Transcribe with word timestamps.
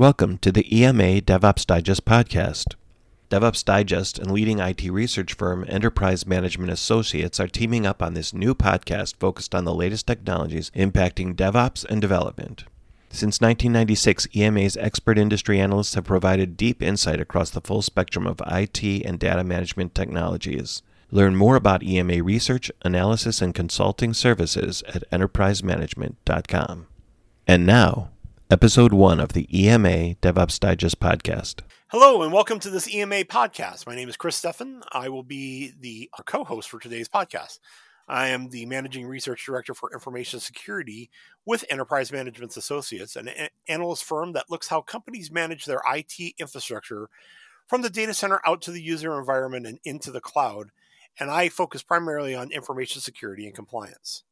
Welcome 0.00 0.38
to 0.38 0.50
the 0.50 0.64
EMA 0.74 1.20
DevOps 1.20 1.66
Digest 1.66 2.06
podcast. 2.06 2.74
DevOps 3.28 3.62
Digest 3.62 4.18
and 4.18 4.30
leading 4.30 4.58
IT 4.58 4.90
research 4.90 5.34
firm 5.34 5.66
Enterprise 5.68 6.26
Management 6.26 6.72
Associates 6.72 7.38
are 7.38 7.46
teaming 7.46 7.84
up 7.84 8.02
on 8.02 8.14
this 8.14 8.32
new 8.32 8.54
podcast 8.54 9.16
focused 9.16 9.54
on 9.54 9.66
the 9.66 9.74
latest 9.74 10.06
technologies 10.06 10.70
impacting 10.74 11.34
DevOps 11.34 11.84
and 11.84 12.00
development. 12.00 12.64
Since 13.10 13.42
1996, 13.42 14.28
EMA's 14.34 14.78
expert 14.78 15.18
industry 15.18 15.60
analysts 15.60 15.92
have 15.96 16.04
provided 16.04 16.56
deep 16.56 16.82
insight 16.82 17.20
across 17.20 17.50
the 17.50 17.60
full 17.60 17.82
spectrum 17.82 18.26
of 18.26 18.40
IT 18.50 18.82
and 18.82 19.18
data 19.18 19.44
management 19.44 19.94
technologies. 19.94 20.80
Learn 21.10 21.36
more 21.36 21.56
about 21.56 21.82
EMA 21.82 22.22
research, 22.22 22.72
analysis, 22.86 23.42
and 23.42 23.54
consulting 23.54 24.14
services 24.14 24.82
at 24.88 25.04
enterprisemanagement.com. 25.10 26.86
And 27.46 27.66
now, 27.66 28.08
Episode 28.50 28.92
1 28.92 29.20
of 29.20 29.32
the 29.32 29.46
EMA 29.56 30.16
DevOps 30.16 30.58
Digest 30.58 30.98
podcast. 30.98 31.60
Hello, 31.86 32.22
and 32.22 32.32
welcome 32.32 32.58
to 32.58 32.68
this 32.68 32.92
EMA 32.92 33.22
podcast. 33.22 33.86
My 33.86 33.94
name 33.94 34.08
is 34.08 34.16
Chris 34.16 34.42
Steffen. 34.42 34.82
I 34.90 35.08
will 35.08 35.22
be 35.22 35.72
the 35.78 36.10
co 36.26 36.42
host 36.42 36.68
for 36.68 36.80
today's 36.80 37.08
podcast. 37.08 37.60
I 38.08 38.26
am 38.26 38.50
the 38.50 38.66
Managing 38.66 39.06
Research 39.06 39.46
Director 39.46 39.72
for 39.72 39.92
Information 39.92 40.40
Security 40.40 41.10
with 41.46 41.64
Enterprise 41.70 42.10
Management 42.10 42.56
Associates, 42.56 43.14
an 43.14 43.30
analyst 43.68 44.02
firm 44.02 44.32
that 44.32 44.50
looks 44.50 44.66
how 44.66 44.80
companies 44.80 45.30
manage 45.30 45.64
their 45.64 45.82
IT 45.88 46.34
infrastructure 46.40 47.08
from 47.68 47.82
the 47.82 47.90
data 47.90 48.14
center 48.14 48.40
out 48.44 48.62
to 48.62 48.72
the 48.72 48.82
user 48.82 49.16
environment 49.16 49.64
and 49.64 49.78
into 49.84 50.10
the 50.10 50.20
cloud. 50.20 50.70
And 51.20 51.30
I 51.30 51.50
focus 51.50 51.84
primarily 51.84 52.34
on 52.34 52.50
information 52.50 53.00
security 53.00 53.46
and 53.46 53.54
compliance. 53.54 54.24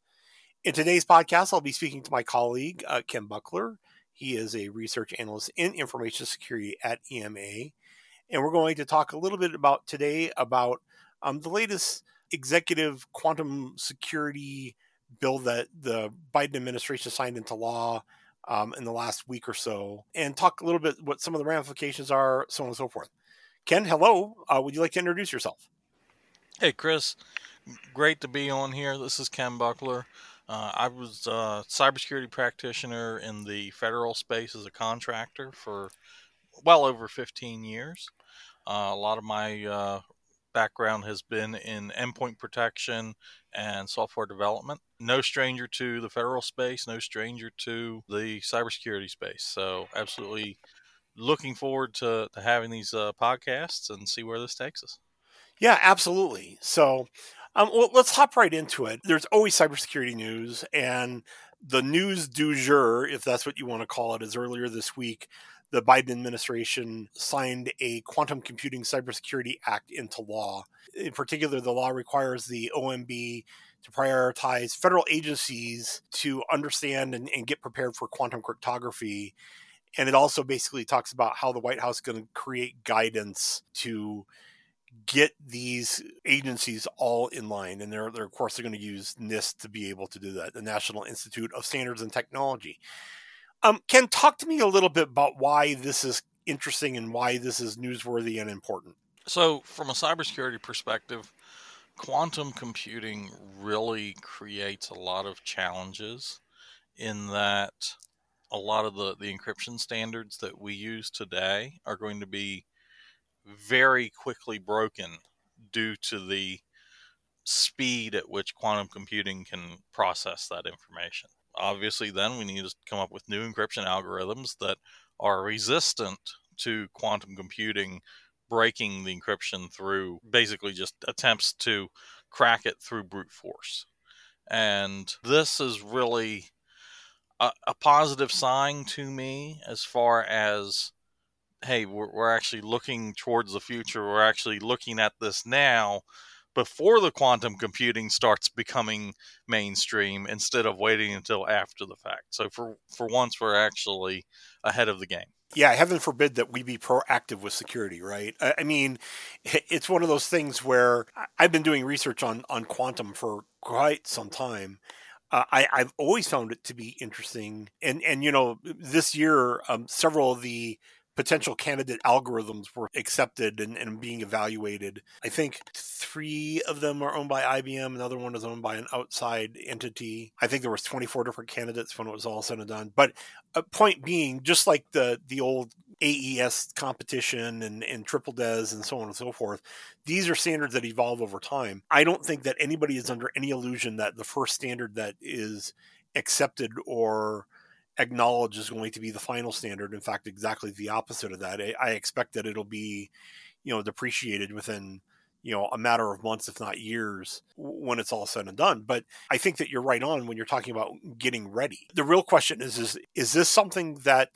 In 0.64 0.74
today's 0.74 1.04
podcast, 1.04 1.52
I'll 1.52 1.60
be 1.60 1.70
speaking 1.70 2.02
to 2.02 2.10
my 2.10 2.24
colleague, 2.24 2.82
uh, 2.88 3.02
Ken 3.06 3.26
Buckler. 3.26 3.78
He 4.18 4.34
is 4.34 4.56
a 4.56 4.68
research 4.70 5.14
analyst 5.16 5.52
in 5.54 5.74
information 5.74 6.26
security 6.26 6.76
at 6.82 6.98
EMA. 7.08 7.70
And 8.28 8.42
we're 8.42 8.50
going 8.50 8.74
to 8.74 8.84
talk 8.84 9.12
a 9.12 9.16
little 9.16 9.38
bit 9.38 9.54
about 9.54 9.86
today 9.86 10.32
about 10.36 10.82
um, 11.22 11.38
the 11.38 11.48
latest 11.48 12.02
executive 12.32 13.06
quantum 13.12 13.74
security 13.76 14.74
bill 15.20 15.38
that 15.38 15.68
the 15.80 16.10
Biden 16.34 16.56
administration 16.56 17.12
signed 17.12 17.36
into 17.36 17.54
law 17.54 18.02
um, 18.48 18.74
in 18.76 18.82
the 18.82 18.90
last 18.90 19.28
week 19.28 19.48
or 19.48 19.54
so, 19.54 20.04
and 20.16 20.36
talk 20.36 20.62
a 20.62 20.64
little 20.64 20.80
bit 20.80 20.96
what 21.00 21.20
some 21.20 21.32
of 21.32 21.38
the 21.38 21.44
ramifications 21.44 22.10
are, 22.10 22.44
so 22.48 22.64
on 22.64 22.70
and 22.70 22.76
so 22.76 22.88
forth. 22.88 23.10
Ken, 23.66 23.84
hello. 23.84 24.34
Uh, 24.48 24.60
would 24.60 24.74
you 24.74 24.80
like 24.80 24.92
to 24.92 24.98
introduce 24.98 25.32
yourself? 25.32 25.68
Hey, 26.58 26.72
Chris. 26.72 27.14
Great 27.94 28.20
to 28.22 28.26
be 28.26 28.50
on 28.50 28.72
here. 28.72 28.98
This 28.98 29.20
is 29.20 29.28
Ken 29.28 29.58
Buckler. 29.58 30.06
Uh, 30.48 30.72
I 30.74 30.88
was 30.88 31.26
a 31.26 31.64
cybersecurity 31.68 32.30
practitioner 32.30 33.18
in 33.18 33.44
the 33.44 33.70
federal 33.70 34.14
space 34.14 34.54
as 34.54 34.64
a 34.64 34.70
contractor 34.70 35.52
for 35.52 35.90
well 36.64 36.84
over 36.84 37.08
15 37.08 37.64
years. 37.64 38.08
Uh, 38.66 38.90
a 38.92 38.96
lot 38.96 39.18
of 39.18 39.24
my 39.24 39.64
uh, 39.64 40.00
background 40.54 41.04
has 41.04 41.22
been 41.22 41.54
in 41.54 41.90
endpoint 41.90 42.38
protection 42.38 43.14
and 43.54 43.88
software 43.88 44.26
development. 44.26 44.80
No 45.00 45.20
stranger 45.20 45.68
to 45.68 46.00
the 46.00 46.10
federal 46.10 46.42
space, 46.42 46.86
no 46.86 46.98
stranger 46.98 47.50
to 47.58 48.02
the 48.08 48.40
cybersecurity 48.40 49.10
space. 49.10 49.44
So, 49.44 49.88
absolutely 49.94 50.58
looking 51.16 51.54
forward 51.54 51.94
to, 51.94 52.28
to 52.32 52.40
having 52.40 52.70
these 52.70 52.94
uh, 52.94 53.12
podcasts 53.20 53.90
and 53.90 54.08
see 54.08 54.22
where 54.22 54.40
this 54.40 54.54
takes 54.54 54.82
us. 54.82 54.98
Yeah, 55.60 55.78
absolutely. 55.80 56.58
So, 56.60 57.08
um, 57.58 57.70
well, 57.74 57.90
let's 57.92 58.14
hop 58.14 58.36
right 58.36 58.54
into 58.54 58.86
it. 58.86 59.00
There's 59.02 59.24
always 59.26 59.56
cybersecurity 59.56 60.14
news, 60.14 60.64
and 60.72 61.24
the 61.66 61.82
news 61.82 62.28
du 62.28 62.54
jour, 62.54 63.04
if 63.04 63.24
that's 63.24 63.44
what 63.44 63.58
you 63.58 63.66
want 63.66 63.82
to 63.82 63.86
call 63.86 64.14
it, 64.14 64.22
is 64.22 64.36
earlier 64.36 64.68
this 64.68 64.96
week. 64.96 65.26
The 65.72 65.82
Biden 65.82 66.12
administration 66.12 67.08
signed 67.14 67.72
a 67.80 68.00
Quantum 68.02 68.40
Computing 68.40 68.82
Cybersecurity 68.82 69.56
Act 69.66 69.90
into 69.90 70.22
law. 70.22 70.62
In 70.94 71.10
particular, 71.10 71.60
the 71.60 71.72
law 71.72 71.88
requires 71.88 72.46
the 72.46 72.70
OMB 72.76 73.44
to 73.82 73.90
prioritize 73.90 74.76
federal 74.76 75.04
agencies 75.10 76.02
to 76.12 76.44
understand 76.52 77.12
and, 77.12 77.28
and 77.34 77.46
get 77.46 77.60
prepared 77.60 77.96
for 77.96 78.06
quantum 78.06 78.40
cryptography. 78.40 79.34
And 79.98 80.08
it 80.08 80.14
also 80.14 80.44
basically 80.44 80.84
talks 80.84 81.10
about 81.10 81.36
how 81.36 81.50
the 81.50 81.60
White 81.60 81.80
House 81.80 81.96
is 81.96 82.02
going 82.02 82.22
to 82.22 82.28
create 82.34 82.84
guidance 82.84 83.62
to 83.74 84.24
get 85.06 85.32
these 85.44 86.02
agencies 86.24 86.86
all 86.96 87.28
in 87.28 87.48
line 87.48 87.80
and 87.80 87.92
they're, 87.92 88.10
they're 88.10 88.24
of 88.24 88.32
course 88.32 88.56
they're 88.56 88.62
going 88.62 88.74
to 88.74 88.78
use 88.80 89.14
nist 89.20 89.58
to 89.58 89.68
be 89.68 89.88
able 89.90 90.06
to 90.06 90.18
do 90.18 90.32
that 90.32 90.54
the 90.54 90.62
national 90.62 91.04
institute 91.04 91.52
of 91.54 91.64
standards 91.64 92.02
and 92.02 92.12
technology. 92.12 92.78
Um, 93.62 93.80
ken 93.88 94.08
talk 94.08 94.38
to 94.38 94.46
me 94.46 94.60
a 94.60 94.66
little 94.66 94.88
bit 94.88 95.04
about 95.04 95.38
why 95.38 95.74
this 95.74 96.04
is 96.04 96.22
interesting 96.46 96.96
and 96.96 97.12
why 97.12 97.38
this 97.38 97.60
is 97.60 97.76
newsworthy 97.76 98.40
and 98.40 98.48
important. 98.48 98.96
So 99.26 99.60
from 99.64 99.90
a 99.90 99.94
cybersecurity 99.94 100.62
perspective 100.62 101.32
quantum 101.98 102.52
computing 102.52 103.30
really 103.60 104.14
creates 104.22 104.90
a 104.90 104.94
lot 104.94 105.26
of 105.26 105.42
challenges 105.42 106.40
in 106.96 107.26
that 107.28 107.94
a 108.50 108.56
lot 108.56 108.84
of 108.84 108.94
the, 108.94 109.16
the 109.16 109.36
encryption 109.36 109.78
standards 109.78 110.38
that 110.38 110.58
we 110.58 110.72
use 110.72 111.10
today 111.10 111.80
are 111.84 111.96
going 111.96 112.20
to 112.20 112.26
be 112.26 112.64
very 113.48 114.10
quickly 114.10 114.58
broken 114.58 115.10
due 115.72 115.96
to 115.96 116.26
the 116.26 116.60
speed 117.44 118.14
at 118.14 118.28
which 118.28 118.54
quantum 118.54 118.88
computing 118.88 119.44
can 119.44 119.78
process 119.92 120.48
that 120.48 120.66
information. 120.66 121.30
Obviously, 121.54 122.10
then 122.10 122.38
we 122.38 122.44
need 122.44 122.64
to 122.64 122.74
come 122.86 122.98
up 122.98 123.10
with 123.10 123.28
new 123.28 123.40
encryption 123.40 123.86
algorithms 123.86 124.56
that 124.60 124.76
are 125.18 125.42
resistant 125.42 126.18
to 126.58 126.88
quantum 126.92 127.34
computing 127.34 128.00
breaking 128.48 129.04
the 129.04 129.18
encryption 129.18 129.72
through 129.72 130.20
basically 130.28 130.72
just 130.72 130.94
attempts 131.06 131.52
to 131.52 131.88
crack 132.30 132.64
it 132.64 132.76
through 132.80 133.04
brute 133.04 133.30
force. 133.30 133.86
And 134.50 135.12
this 135.22 135.60
is 135.60 135.82
really 135.82 136.46
a, 137.40 137.50
a 137.66 137.74
positive 137.74 138.32
sign 138.32 138.84
to 138.86 139.10
me 139.10 139.60
as 139.66 139.84
far 139.84 140.22
as 140.24 140.92
hey, 141.64 141.86
we're, 141.86 142.12
we're 142.12 142.34
actually 142.34 142.62
looking 142.62 143.14
towards 143.14 143.52
the 143.52 143.60
future. 143.60 144.02
We're 144.02 144.22
actually 144.22 144.60
looking 144.60 144.98
at 144.98 145.12
this 145.20 145.44
now 145.46 146.02
before 146.54 147.00
the 147.00 147.12
quantum 147.12 147.54
computing 147.54 148.10
starts 148.10 148.48
becoming 148.48 149.14
mainstream 149.46 150.26
instead 150.26 150.66
of 150.66 150.76
waiting 150.76 151.14
until 151.14 151.48
after 151.48 151.86
the 151.86 151.96
fact. 151.96 152.24
So 152.30 152.48
for 152.50 152.76
for 152.96 153.06
once 153.06 153.40
we're 153.40 153.54
actually 153.54 154.24
ahead 154.64 154.88
of 154.88 154.98
the 154.98 155.06
game. 155.06 155.30
Yeah, 155.54 155.72
heaven 155.72 155.98
forbid 155.98 156.34
that 156.34 156.52
we 156.52 156.62
be 156.62 156.76
proactive 156.76 157.40
with 157.40 157.52
security, 157.52 158.02
right? 158.02 158.34
I 158.40 158.64
mean, 158.64 158.98
it's 159.44 159.88
one 159.88 160.02
of 160.02 160.08
those 160.08 160.28
things 160.28 160.64
where 160.64 161.06
I've 161.38 161.52
been 161.52 161.62
doing 161.62 161.84
research 161.84 162.22
on 162.22 162.44
on 162.50 162.64
quantum 162.64 163.12
for 163.14 163.44
quite 163.60 164.06
some 164.06 164.28
time. 164.28 164.78
Uh, 165.30 165.44
I, 165.52 165.68
I've 165.70 165.92
always 165.98 166.26
found 166.26 166.52
it 166.52 166.64
to 166.64 166.74
be 166.74 166.96
interesting, 167.00 167.68
and 167.82 168.02
and 168.02 168.24
you 168.24 168.32
know, 168.32 168.58
this 168.64 169.14
year, 169.14 169.60
um, 169.68 169.86
several 169.86 170.32
of 170.32 170.42
the 170.42 170.78
potential 171.18 171.56
candidate 171.56 172.00
algorithms 172.06 172.66
were 172.76 172.88
accepted 172.94 173.58
and, 173.58 173.76
and, 173.76 174.00
being 174.00 174.20
evaluated. 174.20 175.02
I 175.24 175.28
think 175.28 175.60
three 175.74 176.62
of 176.68 176.80
them 176.80 177.02
are 177.02 177.12
owned 177.12 177.28
by 177.28 177.60
IBM, 177.60 177.86
another 177.86 178.16
one 178.16 178.36
is 178.36 178.44
owned 178.44 178.62
by 178.62 178.76
an 178.76 178.86
outside 178.92 179.58
entity. 179.66 180.32
I 180.40 180.46
think 180.46 180.62
there 180.62 180.70
was 180.70 180.84
24 180.84 181.24
different 181.24 181.50
candidates 181.50 181.98
when 181.98 182.06
it 182.06 182.12
was 182.12 182.24
all 182.24 182.40
said 182.40 182.60
and 182.60 182.68
done. 182.68 182.92
But 182.94 183.14
a 183.56 183.64
point 183.64 184.04
being, 184.04 184.44
just 184.44 184.68
like 184.68 184.84
the 184.92 185.20
the 185.26 185.40
old 185.40 185.74
AES 186.00 186.68
competition 186.76 187.64
and, 187.64 187.82
and 187.82 188.06
triple 188.06 188.32
DES 188.32 188.72
and 188.72 188.84
so 188.84 189.00
on 189.00 189.08
and 189.08 189.16
so 189.16 189.32
forth. 189.32 189.60
These 190.04 190.30
are 190.30 190.36
standards 190.36 190.74
that 190.74 190.84
evolve 190.84 191.20
over 191.20 191.40
time. 191.40 191.82
I 191.90 192.04
don't 192.04 192.24
think 192.24 192.44
that 192.44 192.54
anybody 192.60 192.96
is 192.96 193.10
under 193.10 193.32
any 193.34 193.50
illusion 193.50 193.96
that 193.96 194.16
the 194.16 194.22
first 194.22 194.54
standard 194.54 194.94
that 194.94 195.16
is 195.20 195.74
accepted 196.14 196.70
or 196.86 197.46
acknowledge 197.98 198.58
is 198.58 198.70
going 198.70 198.92
to 198.92 199.00
be 199.00 199.10
the 199.10 199.18
final 199.18 199.52
standard. 199.52 199.92
In 199.92 200.00
fact, 200.00 200.26
exactly 200.26 200.70
the 200.70 200.88
opposite 200.88 201.32
of 201.32 201.40
that. 201.40 201.60
I, 201.80 201.90
expect 201.90 202.34
that 202.34 202.46
it'll 202.46 202.64
be, 202.64 203.10
you 203.64 203.74
know, 203.74 203.82
depreciated 203.82 204.52
within 204.52 205.00
you 205.42 205.52
know 205.52 205.66
a 205.66 205.78
matter 205.78 206.12
of 206.12 206.22
months 206.24 206.48
if 206.48 206.58
not 206.58 206.80
years 206.80 207.42
when 207.56 208.00
it's 208.00 208.12
all 208.12 208.26
said 208.26 208.48
and 208.48 208.56
done 208.56 208.82
but 208.84 209.04
i 209.30 209.38
think 209.38 209.56
that 209.56 209.70
you're 209.70 209.80
right 209.80 210.02
on 210.02 210.26
when 210.26 210.36
you're 210.36 210.44
talking 210.44 210.72
about 210.72 210.90
getting 211.16 211.48
ready 211.48 211.86
the 211.94 212.02
real 212.02 212.24
question 212.24 212.60
is 212.60 212.76
is 212.76 212.98
is 213.14 213.32
this 213.32 213.48
something 213.48 213.94
that 214.02 214.30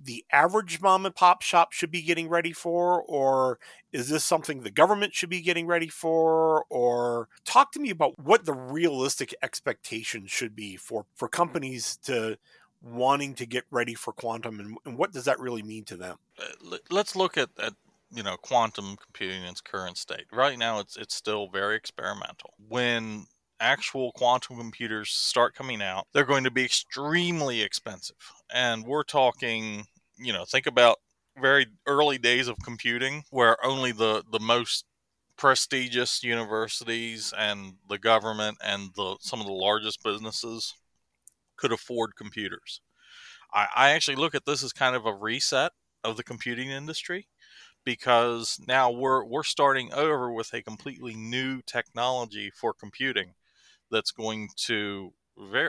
the 0.00 0.24
average 0.32 0.80
mom 0.80 1.06
and 1.06 1.14
pop 1.14 1.40
shop 1.40 1.72
should 1.72 1.90
be 1.90 2.02
getting 2.02 2.28
ready 2.28 2.52
for 2.52 3.02
or 3.04 3.58
is 3.92 4.08
this 4.08 4.24
something 4.24 4.62
the 4.62 4.70
government 4.70 5.14
should 5.14 5.30
be 5.30 5.40
getting 5.40 5.66
ready 5.66 5.88
for 5.88 6.64
or 6.68 7.28
talk 7.44 7.72
to 7.72 7.80
me 7.80 7.90
about 7.90 8.18
what 8.18 8.44
the 8.44 8.52
realistic 8.52 9.34
expectation 9.42 10.26
should 10.26 10.54
be 10.54 10.76
for 10.76 11.06
for 11.14 11.28
companies 11.28 11.96
to 12.02 12.36
wanting 12.84 13.34
to 13.34 13.46
get 13.46 13.64
ready 13.70 13.94
for 13.94 14.12
quantum 14.12 14.60
and, 14.60 14.76
and 14.84 14.98
what 14.98 15.12
does 15.12 15.24
that 15.24 15.40
really 15.40 15.62
mean 15.62 15.84
to 15.84 15.96
them? 15.96 16.16
Uh, 16.38 16.76
let's 16.90 17.16
look 17.16 17.38
at, 17.38 17.48
at 17.58 17.72
you 18.12 18.22
know 18.22 18.36
quantum 18.36 18.96
computing 18.96 19.42
in 19.42 19.48
its 19.48 19.60
current 19.60 19.96
state. 19.96 20.26
Right 20.32 20.58
now 20.58 20.80
it's 20.80 20.96
it's 20.96 21.14
still 21.14 21.48
very 21.48 21.76
experimental. 21.76 22.54
When 22.68 23.26
actual 23.60 24.12
quantum 24.12 24.58
computers 24.58 25.10
start 25.10 25.54
coming 25.54 25.80
out 25.80 26.06
they're 26.12 26.24
going 26.24 26.44
to 26.44 26.50
be 26.50 26.64
extremely 26.64 27.62
expensive. 27.62 28.16
And 28.52 28.84
we're 28.84 29.04
talking 29.04 29.86
you 30.18 30.32
know, 30.32 30.44
think 30.44 30.66
about 30.66 30.98
very 31.40 31.66
early 31.86 32.18
days 32.18 32.48
of 32.48 32.56
computing 32.62 33.24
where 33.30 33.64
only 33.64 33.92
the, 33.92 34.22
the 34.30 34.40
most 34.40 34.84
prestigious 35.36 36.22
universities 36.22 37.32
and 37.36 37.74
the 37.88 37.98
government 37.98 38.56
and 38.62 38.90
the 38.94 39.16
some 39.20 39.40
of 39.40 39.46
the 39.46 39.52
largest 39.52 40.02
businesses 40.04 40.72
could 41.56 41.72
afford 41.72 42.16
computers. 42.16 42.80
I, 43.52 43.66
I 43.74 43.90
actually 43.90 44.16
look 44.16 44.34
at 44.34 44.46
this 44.46 44.62
as 44.62 44.72
kind 44.72 44.96
of 44.96 45.06
a 45.06 45.14
reset 45.14 45.72
of 46.02 46.16
the 46.16 46.24
computing 46.24 46.70
industry 46.70 47.28
because 47.84 48.58
now 48.66 48.90
we're 48.90 49.24
we're 49.24 49.42
starting 49.42 49.92
over 49.92 50.32
with 50.32 50.52
a 50.54 50.62
completely 50.62 51.14
new 51.14 51.60
technology 51.62 52.50
for 52.50 52.72
computing 52.72 53.34
that's 53.90 54.10
going 54.10 54.48
to 54.56 55.12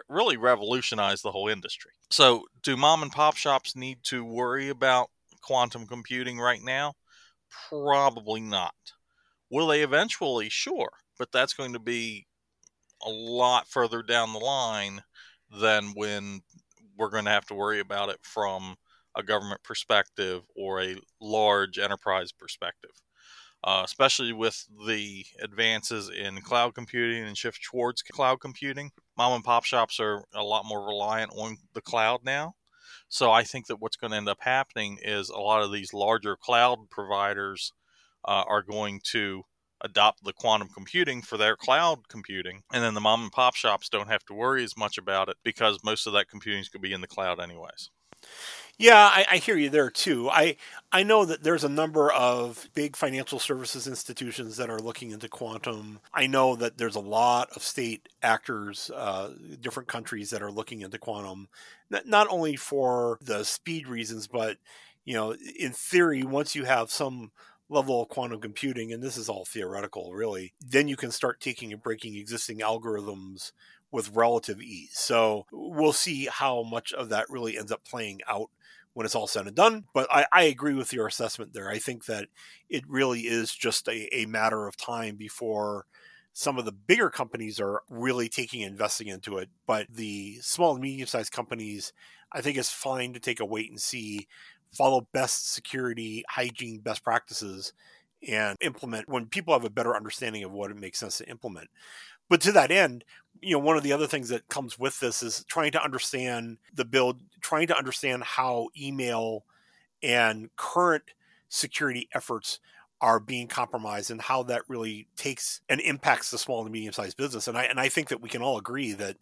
really 0.07 0.37
revolutionize 0.37 1.21
the 1.21 1.31
whole 1.31 1.47
industry. 1.47 1.91
So, 2.09 2.45
do 2.63 2.77
mom 2.77 3.03
and 3.03 3.11
pop 3.11 3.35
shops 3.35 3.75
need 3.75 3.99
to 4.03 4.23
worry 4.23 4.69
about 4.69 5.09
quantum 5.41 5.87
computing 5.87 6.39
right 6.39 6.61
now? 6.63 6.93
Probably 7.69 8.41
not. 8.41 8.75
Will 9.49 9.67
they 9.67 9.81
eventually? 9.81 10.49
Sure, 10.49 10.91
but 11.17 11.31
that's 11.31 11.53
going 11.53 11.73
to 11.73 11.79
be 11.79 12.27
a 13.05 13.09
lot 13.09 13.67
further 13.67 14.01
down 14.01 14.33
the 14.33 14.39
line 14.39 15.03
than 15.51 15.93
when 15.95 16.41
we're 16.97 17.09
going 17.09 17.25
to 17.25 17.31
have 17.31 17.45
to 17.45 17.53
worry 17.53 17.79
about 17.79 18.09
it 18.09 18.19
from 18.21 18.75
a 19.17 19.23
government 19.23 19.63
perspective 19.63 20.43
or 20.55 20.81
a 20.81 20.97
large 21.21 21.79
enterprise 21.79 22.31
perspective. 22.31 22.91
Uh, 23.63 23.81
especially 23.83 24.31
with 24.31 24.63
the 24.87 25.25
advances 25.41 26.09
in 26.09 26.39
cloud 26.41 26.75
computing 26.75 27.23
and 27.23 27.35
shift 27.35 27.63
towards 27.63 28.03
cloud 28.03 28.39
computing. 28.39 28.91
Mom 29.17 29.33
and 29.33 29.43
pop 29.43 29.65
shops 29.65 29.99
are 29.99 30.23
a 30.35 30.43
lot 30.43 30.65
more 30.65 30.85
reliant 30.85 31.31
on 31.35 31.57
the 31.73 31.81
cloud 31.81 32.19
now. 32.23 32.53
So 33.09 33.31
I 33.31 33.43
think 33.43 33.65
that 33.67 33.77
what's 33.77 33.95
going 33.95 34.11
to 34.11 34.17
end 34.17 34.29
up 34.29 34.37
happening 34.41 34.99
is 35.01 35.29
a 35.29 35.39
lot 35.39 35.63
of 35.63 35.71
these 35.71 35.93
larger 35.93 36.35
cloud 36.35 36.91
providers 36.91 37.73
uh, 38.23 38.43
are 38.47 38.61
going 38.61 39.01
to 39.11 39.43
adopt 39.85 40.23
the 40.23 40.33
quantum 40.33 40.67
computing 40.67 41.21
for 41.21 41.37
their 41.37 41.55
cloud 41.55 42.09
computing. 42.09 42.63
And 42.73 42.83
then 42.83 42.95
the 42.95 43.01
mom 43.01 43.23
and 43.23 43.31
pop 43.31 43.55
shops 43.55 43.87
don't 43.87 44.09
have 44.09 44.25
to 44.25 44.33
worry 44.33 44.63
as 44.63 44.75
much 44.75 44.97
about 44.97 45.29
it 45.29 45.37
because 45.43 45.83
most 45.83 46.07
of 46.07 46.13
that 46.13 46.29
computing 46.29 46.59
is 46.59 46.67
going 46.67 46.81
to 46.81 46.87
be 46.87 46.93
in 46.93 47.01
the 47.01 47.07
cloud 47.07 47.39
anyways. 47.39 47.91
Yeah, 48.77 48.97
I, 48.97 49.25
I, 49.31 49.37
hear 49.37 49.55
you 49.55 49.69
there 49.69 49.89
too. 49.89 50.29
I 50.29 50.57
I 50.91 51.03
know 51.03 51.23
that 51.23 51.43
there's 51.43 51.63
a 51.63 51.69
number 51.69 52.11
of 52.11 52.67
big 52.73 52.97
financial 52.97 53.39
services 53.39 53.87
institutions 53.87 54.57
that 54.57 54.69
are 54.69 54.79
looking 54.79 55.11
into 55.11 55.29
quantum. 55.29 55.99
I 56.13 56.27
know 56.27 56.57
that 56.57 56.77
there's 56.77 56.95
a 56.95 57.01
lot 57.01 57.49
of 57.55 57.63
state 57.63 58.09
actors, 58.21 58.91
uh, 58.93 59.31
different 59.61 59.87
countries 59.87 60.31
that 60.31 60.41
are 60.41 60.51
looking 60.51 60.81
into 60.81 60.97
quantum, 60.97 61.47
not 62.05 62.27
only 62.29 62.57
for 62.57 63.17
the 63.21 63.45
speed 63.45 63.87
reasons, 63.87 64.27
but 64.27 64.57
you 65.05 65.13
know, 65.13 65.35
in 65.57 65.71
theory, 65.71 66.23
once 66.23 66.53
you 66.55 66.65
have 66.65 66.91
some 66.91 67.31
level 67.69 68.01
of 68.01 68.09
quantum 68.09 68.39
computing, 68.41 68.93
and 68.93 69.01
this 69.01 69.17
is 69.17 69.29
all 69.29 69.45
theoretical, 69.45 70.13
really, 70.13 70.53
then 70.59 70.87
you 70.87 70.95
can 70.95 71.11
start 71.11 71.39
taking 71.39 71.73
and 71.73 71.81
breaking 71.81 72.15
existing 72.15 72.59
algorithms 72.59 73.51
with 73.91 74.15
relative 74.15 74.61
ease. 74.61 74.91
So 74.93 75.45
we'll 75.51 75.93
see 75.93 76.25
how 76.25 76.63
much 76.63 76.93
of 76.93 77.09
that 77.09 77.29
really 77.29 77.57
ends 77.57 77.71
up 77.71 77.83
playing 77.83 78.21
out 78.27 78.49
when 78.93 79.05
it's 79.05 79.15
all 79.15 79.27
said 79.27 79.47
and 79.47 79.55
done. 79.55 79.85
But 79.93 80.07
I, 80.11 80.25
I 80.31 80.43
agree 80.43 80.73
with 80.73 80.93
your 80.93 81.07
assessment 81.07 81.53
there. 81.53 81.69
I 81.69 81.79
think 81.79 82.05
that 82.05 82.27
it 82.69 82.83
really 82.87 83.21
is 83.21 83.53
just 83.53 83.87
a, 83.87 84.15
a 84.15 84.25
matter 84.25 84.67
of 84.67 84.77
time 84.77 85.15
before 85.15 85.85
some 86.33 86.57
of 86.57 86.65
the 86.65 86.71
bigger 86.71 87.09
companies 87.09 87.59
are 87.59 87.83
really 87.89 88.27
taking 88.27 88.61
investing 88.61 89.07
into 89.07 89.37
it. 89.37 89.49
But 89.65 89.87
the 89.89 90.39
small 90.41 90.73
and 90.73 90.81
medium 90.81 91.07
sized 91.07 91.31
companies, 91.31 91.93
I 92.31 92.41
think 92.41 92.57
it's 92.57 92.71
fine 92.71 93.13
to 93.13 93.19
take 93.19 93.39
a 93.39 93.45
wait 93.45 93.69
and 93.69 93.79
see, 93.79 94.27
follow 94.71 95.07
best 95.13 95.53
security, 95.53 96.23
hygiene, 96.29 96.79
best 96.79 97.03
practices, 97.03 97.73
and 98.27 98.57
implement 98.61 99.07
when 99.09 99.25
people 99.25 99.53
have 99.53 99.65
a 99.65 99.69
better 99.69 99.95
understanding 99.95 100.43
of 100.43 100.51
what 100.51 100.71
it 100.71 100.77
makes 100.77 100.99
sense 100.99 101.17
to 101.19 101.29
implement. 101.29 101.69
But 102.29 102.41
to 102.41 102.51
that 102.53 102.71
end, 102.71 103.03
you 103.41 103.53
know, 103.53 103.59
one 103.59 103.77
of 103.77 103.83
the 103.83 103.93
other 103.93 104.07
things 104.07 104.29
that 104.29 104.47
comes 104.47 104.79
with 104.79 104.99
this 104.99 105.21
is 105.21 105.43
trying 105.45 105.71
to 105.73 105.83
understand 105.83 106.57
the 106.73 106.85
build, 106.85 107.21
trying 107.41 107.67
to 107.67 107.77
understand 107.77 108.23
how 108.23 108.69
email 108.79 109.45
and 110.01 110.49
current 110.55 111.03
security 111.49 112.09
efforts 112.13 112.59
are 113.01 113.19
being 113.19 113.47
compromised 113.47 114.09
and 114.09 114.21
how 114.21 114.41
that 114.43 114.63
really 114.67 115.07
takes 115.15 115.61
and 115.69 115.81
impacts 115.81 116.31
the 116.31 116.37
small 116.37 116.63
and 116.63 116.71
medium 116.71 116.93
sized 116.93 117.17
business. 117.17 117.47
And 117.47 117.57
I 117.57 117.63
and 117.63 117.79
I 117.79 117.89
think 117.89 118.07
that 118.09 118.21
we 118.21 118.29
can 118.29 118.41
all 118.41 118.57
agree 118.57 118.93
that 118.93 119.17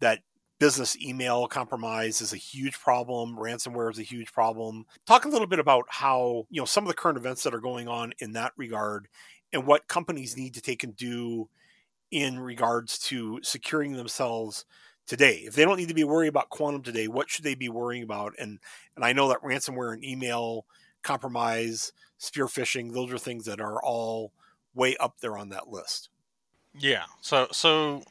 that 0.00 0.20
business 0.58 0.96
email 1.00 1.46
compromise 1.46 2.20
is 2.20 2.32
a 2.32 2.38
huge 2.38 2.78
problem. 2.78 3.36
Ransomware 3.36 3.90
is 3.90 3.98
a 3.98 4.02
huge 4.02 4.32
problem. 4.32 4.86
Talk 5.06 5.24
a 5.24 5.28
little 5.28 5.46
bit 5.46 5.58
about 5.58 5.84
how, 5.88 6.46
you 6.50 6.60
know, 6.60 6.64
some 6.64 6.84
of 6.84 6.88
the 6.88 6.94
current 6.94 7.18
events 7.18 7.42
that 7.42 7.54
are 7.54 7.60
going 7.60 7.88
on 7.88 8.12
in 8.18 8.32
that 8.32 8.52
regard 8.56 9.08
and 9.52 9.66
what 9.66 9.88
companies 9.88 10.36
need 10.36 10.54
to 10.54 10.60
take 10.60 10.82
and 10.82 10.96
do 10.96 11.48
in 12.10 12.38
regards 12.38 12.98
to 12.98 13.40
securing 13.42 13.92
themselves 13.92 14.64
today. 15.06 15.42
If 15.46 15.54
they 15.54 15.64
don't 15.64 15.76
need 15.76 15.88
to 15.88 15.94
be 15.94 16.04
worried 16.04 16.28
about 16.28 16.50
quantum 16.50 16.82
today, 16.82 17.08
what 17.08 17.30
should 17.30 17.44
they 17.44 17.54
be 17.54 17.68
worrying 17.68 18.02
about? 18.02 18.34
And 18.38 18.58
and 18.94 19.04
I 19.04 19.12
know 19.12 19.28
that 19.28 19.42
ransomware 19.42 19.92
and 19.92 20.04
email 20.04 20.66
compromise, 21.02 21.92
spear 22.18 22.46
phishing, 22.46 22.92
those 22.92 23.12
are 23.12 23.18
things 23.18 23.44
that 23.44 23.60
are 23.60 23.82
all 23.82 24.32
way 24.74 24.96
up 24.96 25.18
there 25.20 25.36
on 25.36 25.50
that 25.50 25.68
list. 25.68 26.10
Yeah. 26.78 27.04
So 27.20 27.48
so 27.52 28.02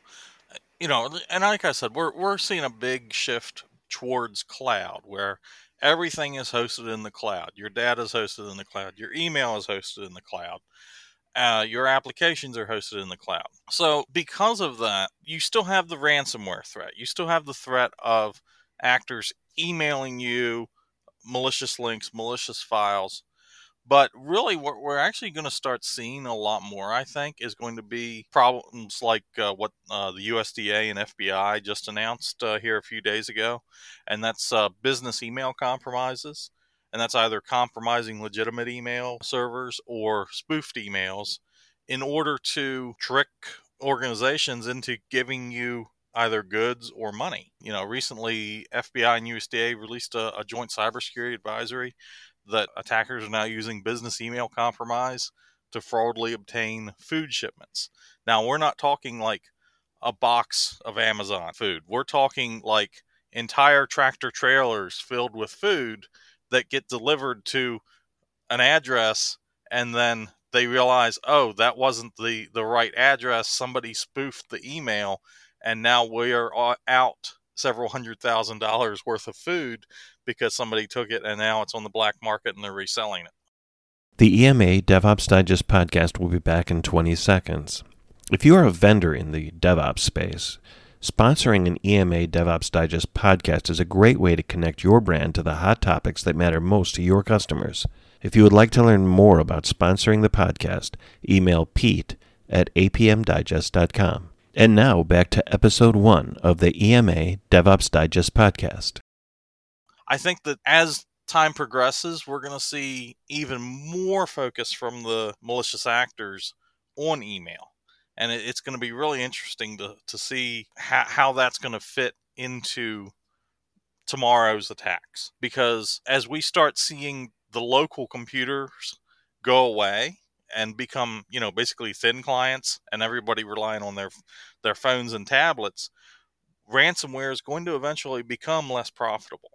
you 0.79 0.87
know, 0.87 1.09
and 1.29 1.41
like 1.43 1.65
I 1.65 1.71
said, 1.71 1.95
we're 1.95 2.15
we're 2.15 2.37
seeing 2.37 2.63
a 2.63 2.69
big 2.69 3.13
shift 3.13 3.63
towards 3.89 4.43
cloud 4.43 5.01
where 5.05 5.39
everything 5.81 6.35
is 6.35 6.51
hosted 6.51 6.93
in 6.93 7.03
the 7.03 7.11
cloud. 7.11 7.51
Your 7.55 7.69
data 7.69 8.03
is 8.03 8.13
hosted 8.13 8.49
in 8.51 8.57
the 8.57 8.65
cloud. 8.65 8.93
Your 8.97 9.13
email 9.13 9.57
is 9.57 9.67
hosted 9.67 10.07
in 10.07 10.13
the 10.13 10.21
cloud 10.21 10.59
uh, 11.35 11.65
your 11.67 11.85
applications 11.85 12.57
are 12.57 12.65
hosted 12.65 13.01
in 13.01 13.09
the 13.09 13.17
cloud. 13.17 13.47
So, 13.69 14.05
because 14.11 14.61
of 14.61 14.77
that, 14.79 15.09
you 15.21 15.39
still 15.39 15.65
have 15.65 15.87
the 15.87 15.97
ransomware 15.97 16.65
threat. 16.65 16.91
You 16.95 17.05
still 17.05 17.27
have 17.27 17.45
the 17.45 17.53
threat 17.53 17.91
of 17.99 18.41
actors 18.81 19.33
emailing 19.59 20.19
you 20.19 20.67
malicious 21.25 21.77
links, 21.77 22.11
malicious 22.13 22.61
files. 22.61 23.23
But 23.87 24.09
really, 24.15 24.55
what 24.55 24.81
we're 24.81 24.97
actually 24.97 25.31
going 25.31 25.45
to 25.45 25.51
start 25.51 25.85
seeing 25.85 26.25
a 26.25 26.35
lot 26.35 26.63
more, 26.63 26.91
I 26.91 27.03
think, 27.03 27.37
is 27.39 27.53
going 27.53 27.75
to 27.75 27.83
be 27.83 28.25
problems 28.31 28.99
like 29.03 29.25
uh, 29.37 29.53
what 29.53 29.71
uh, 29.91 30.11
the 30.11 30.29
USDA 30.29 30.89
and 30.89 30.99
FBI 30.99 31.63
just 31.63 31.87
announced 31.87 32.41
uh, 32.43 32.59
here 32.59 32.77
a 32.77 32.83
few 32.83 32.99
days 33.01 33.29
ago, 33.29 33.61
and 34.07 34.23
that's 34.23 34.51
uh, 34.51 34.69
business 34.81 35.21
email 35.21 35.53
compromises 35.53 36.49
and 36.95 37.01
that's 37.01 37.13
either 37.13 37.41
compromising 37.41 38.21
legitimate 38.21 38.69
email 38.69 39.17
servers 39.21 39.81
or 39.85 40.27
spoofed 40.31 40.77
emails 40.77 41.39
in 41.89 42.01
order 42.01 42.37
to 42.41 42.93
trick 43.01 43.27
organizations 43.81 44.65
into 44.65 44.95
giving 45.11 45.51
you 45.51 45.87
either 46.13 46.41
goods 46.41 46.89
or 46.95 47.11
money. 47.11 47.51
You 47.59 47.73
know, 47.73 47.83
recently 47.83 48.65
FBI 48.73 49.17
and 49.17 49.27
USDA 49.27 49.77
released 49.77 50.15
a, 50.15 50.39
a 50.39 50.45
joint 50.45 50.71
cybersecurity 50.71 51.33
advisory 51.33 51.95
that 52.51 52.69
attackers 52.77 53.23
are 53.23 53.29
now 53.29 53.43
using 53.43 53.81
business 53.81 54.21
email 54.21 54.49
compromise 54.49 55.31
to 55.71 55.81
fraudulently 55.81 56.33
obtain 56.33 56.93
food 56.99 57.33
shipments. 57.33 57.89
Now, 58.25 58.45
we're 58.45 58.57
not 58.57 58.77
talking 58.77 59.19
like 59.19 59.43
a 60.01 60.13
box 60.13 60.79
of 60.85 60.97
Amazon 60.97 61.53
food. 61.53 61.83
We're 61.87 62.03
talking 62.03 62.61
like 62.63 63.03
entire 63.31 63.85
tractor 63.85 64.31
trailers 64.31 64.99
filled 64.99 65.35
with 65.35 65.51
food 65.51 66.05
that 66.51 66.69
get 66.69 66.87
delivered 66.87 67.43
to 67.45 67.79
an 68.49 68.61
address 68.61 69.37
and 69.71 69.93
then 69.93 70.29
they 70.53 70.67
realize 70.67 71.19
oh 71.25 71.51
that 71.53 71.77
wasn't 71.77 72.15
the 72.17 72.47
the 72.53 72.63
right 72.63 72.93
address 72.95 73.47
somebody 73.47 73.93
spoofed 73.93 74.49
the 74.49 74.61
email 74.63 75.19
and 75.61 75.81
now 75.81 76.05
we 76.05 76.31
are 76.31 76.55
uh, 76.55 76.75
out 76.87 77.33
several 77.55 77.89
hundred 77.89 78.19
thousand 78.19 78.59
dollars 78.59 79.05
worth 79.05 79.27
of 79.27 79.35
food 79.35 79.85
because 80.25 80.53
somebody 80.53 80.87
took 80.87 81.09
it 81.09 81.23
and 81.25 81.39
now 81.39 81.61
it's 81.61 81.75
on 81.75 81.83
the 81.83 81.89
black 81.89 82.15
market 82.21 82.55
and 82.55 82.63
they're 82.63 82.73
reselling 82.73 83.25
it 83.25 83.31
the 84.17 84.43
ema 84.43 84.81
devops 84.81 85.27
digest 85.27 85.67
podcast 85.67 86.19
will 86.19 86.29
be 86.29 86.39
back 86.39 86.69
in 86.69 86.81
20 86.81 87.15
seconds 87.15 87.83
if 88.31 88.45
you 88.45 88.55
are 88.55 88.65
a 88.65 88.71
vendor 88.71 89.13
in 89.13 89.31
the 89.31 89.51
devops 89.51 89.99
space 89.99 90.57
Sponsoring 91.05 91.67
an 91.67 91.77
EMA 91.85 92.27
DevOps 92.27 92.71
Digest 92.71 93.13
podcast 93.13 93.69
is 93.69 93.79
a 93.79 93.85
great 93.85 94.19
way 94.19 94.35
to 94.35 94.41
connect 94.41 94.83
your 94.83 94.99
brand 94.99 95.35
to 95.35 95.43
the 95.43 95.55
hot 95.55 95.79
topics 95.79 96.23
that 96.23 96.35
matter 96.35 96.59
most 96.59 96.95
to 96.95 97.03
your 97.03 97.21
customers. 97.21 97.85
If 98.23 98.35
you 98.35 98.41
would 98.41 98.51
like 98.51 98.71
to 98.71 98.83
learn 98.83 99.05
more 99.05 99.37
about 99.37 99.65
sponsoring 99.65 100.23
the 100.23 100.31
podcast, 100.31 100.95
email 101.29 101.67
Pete 101.67 102.15
at 102.49 102.73
apmdigest.com. 102.73 104.29
And 104.55 104.73
now 104.73 105.03
back 105.03 105.29
to 105.31 105.53
episode 105.53 105.95
one 105.95 106.37
of 106.41 106.59
the 106.59 106.73
EMA 106.83 107.37
DevOps 107.51 107.91
Digest 107.91 108.33
podcast. 108.33 108.99
I 110.07 110.17
think 110.17 110.43
that 110.43 110.59
as 110.65 111.05
time 111.27 111.53
progresses, 111.53 112.25
we're 112.25 112.39
going 112.39 112.57
to 112.57 112.63
see 112.63 113.17
even 113.27 113.61
more 113.61 114.25
focus 114.25 114.71
from 114.71 115.03
the 115.03 115.33
malicious 115.41 115.85
actors 115.85 116.53
on 116.97 117.21
email 117.21 117.75
and 118.17 118.31
it's 118.31 118.61
going 118.61 118.75
to 118.75 118.79
be 118.79 118.91
really 118.91 119.21
interesting 119.21 119.77
to 119.77 119.95
to 120.07 120.17
see 120.17 120.67
how, 120.77 121.03
how 121.05 121.33
that's 121.33 121.57
going 121.57 121.73
to 121.73 121.79
fit 121.79 122.13
into 122.37 123.09
tomorrow's 124.07 124.69
attacks 124.69 125.31
because 125.41 126.01
as 126.07 126.27
we 126.27 126.41
start 126.41 126.77
seeing 126.77 127.31
the 127.51 127.61
local 127.61 128.07
computers 128.07 128.99
go 129.43 129.65
away 129.65 130.19
and 130.55 130.77
become 130.77 131.23
you 131.29 131.39
know 131.39 131.51
basically 131.51 131.93
thin 131.93 132.21
clients 132.21 132.79
and 132.91 133.01
everybody 133.01 133.43
relying 133.43 133.83
on 133.83 133.95
their 133.95 134.09
their 134.63 134.75
phones 134.75 135.13
and 135.13 135.27
tablets 135.27 135.89
ransomware 136.71 137.31
is 137.31 137.41
going 137.41 137.65
to 137.65 137.75
eventually 137.75 138.21
become 138.21 138.69
less 138.69 138.89
profitable 138.89 139.51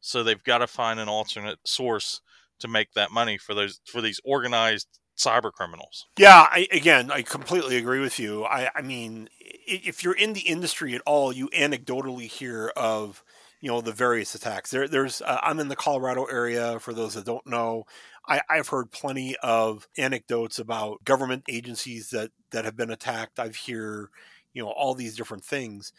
so 0.00 0.22
they've 0.22 0.44
got 0.44 0.58
to 0.58 0.66
find 0.66 1.00
an 1.00 1.08
alternate 1.08 1.58
source 1.64 2.20
to 2.58 2.68
make 2.68 2.92
that 2.92 3.10
money 3.10 3.38
for 3.38 3.54
those 3.54 3.80
for 3.84 4.00
these 4.00 4.20
organized 4.24 4.98
cyber 5.16 5.50
criminals. 5.50 6.06
Yeah, 6.18 6.46
I, 6.50 6.68
again, 6.70 7.10
I 7.10 7.22
completely 7.22 7.76
agree 7.76 8.00
with 8.00 8.18
you. 8.18 8.44
I, 8.44 8.70
I 8.74 8.82
mean, 8.82 9.28
if 9.40 10.04
you're 10.04 10.14
in 10.14 10.34
the 10.34 10.40
industry 10.40 10.94
at 10.94 11.02
all, 11.06 11.32
you 11.32 11.48
anecdotally 11.48 12.26
hear 12.26 12.72
of 12.76 13.24
you 13.60 13.70
know 13.70 13.80
the 13.80 13.92
various 13.92 14.34
attacks. 14.34 14.70
There, 14.70 14.86
there's 14.86 15.22
uh, 15.22 15.40
I'm 15.42 15.58
in 15.58 15.68
the 15.68 15.76
Colorado 15.76 16.24
area. 16.24 16.78
For 16.78 16.92
those 16.92 17.14
that 17.14 17.24
don't 17.24 17.46
know, 17.46 17.84
I, 18.28 18.40
I've 18.48 18.68
heard 18.68 18.90
plenty 18.90 19.36
of 19.42 19.86
anecdotes 19.96 20.58
about 20.58 21.04
government 21.04 21.44
agencies 21.48 22.10
that 22.10 22.30
that 22.50 22.64
have 22.64 22.76
been 22.76 22.90
attacked. 22.90 23.38
I've 23.38 23.56
hear 23.56 24.10
you 24.52 24.62
know 24.62 24.70
all 24.70 24.94
these 24.94 25.16
different 25.16 25.44
things, 25.44 25.92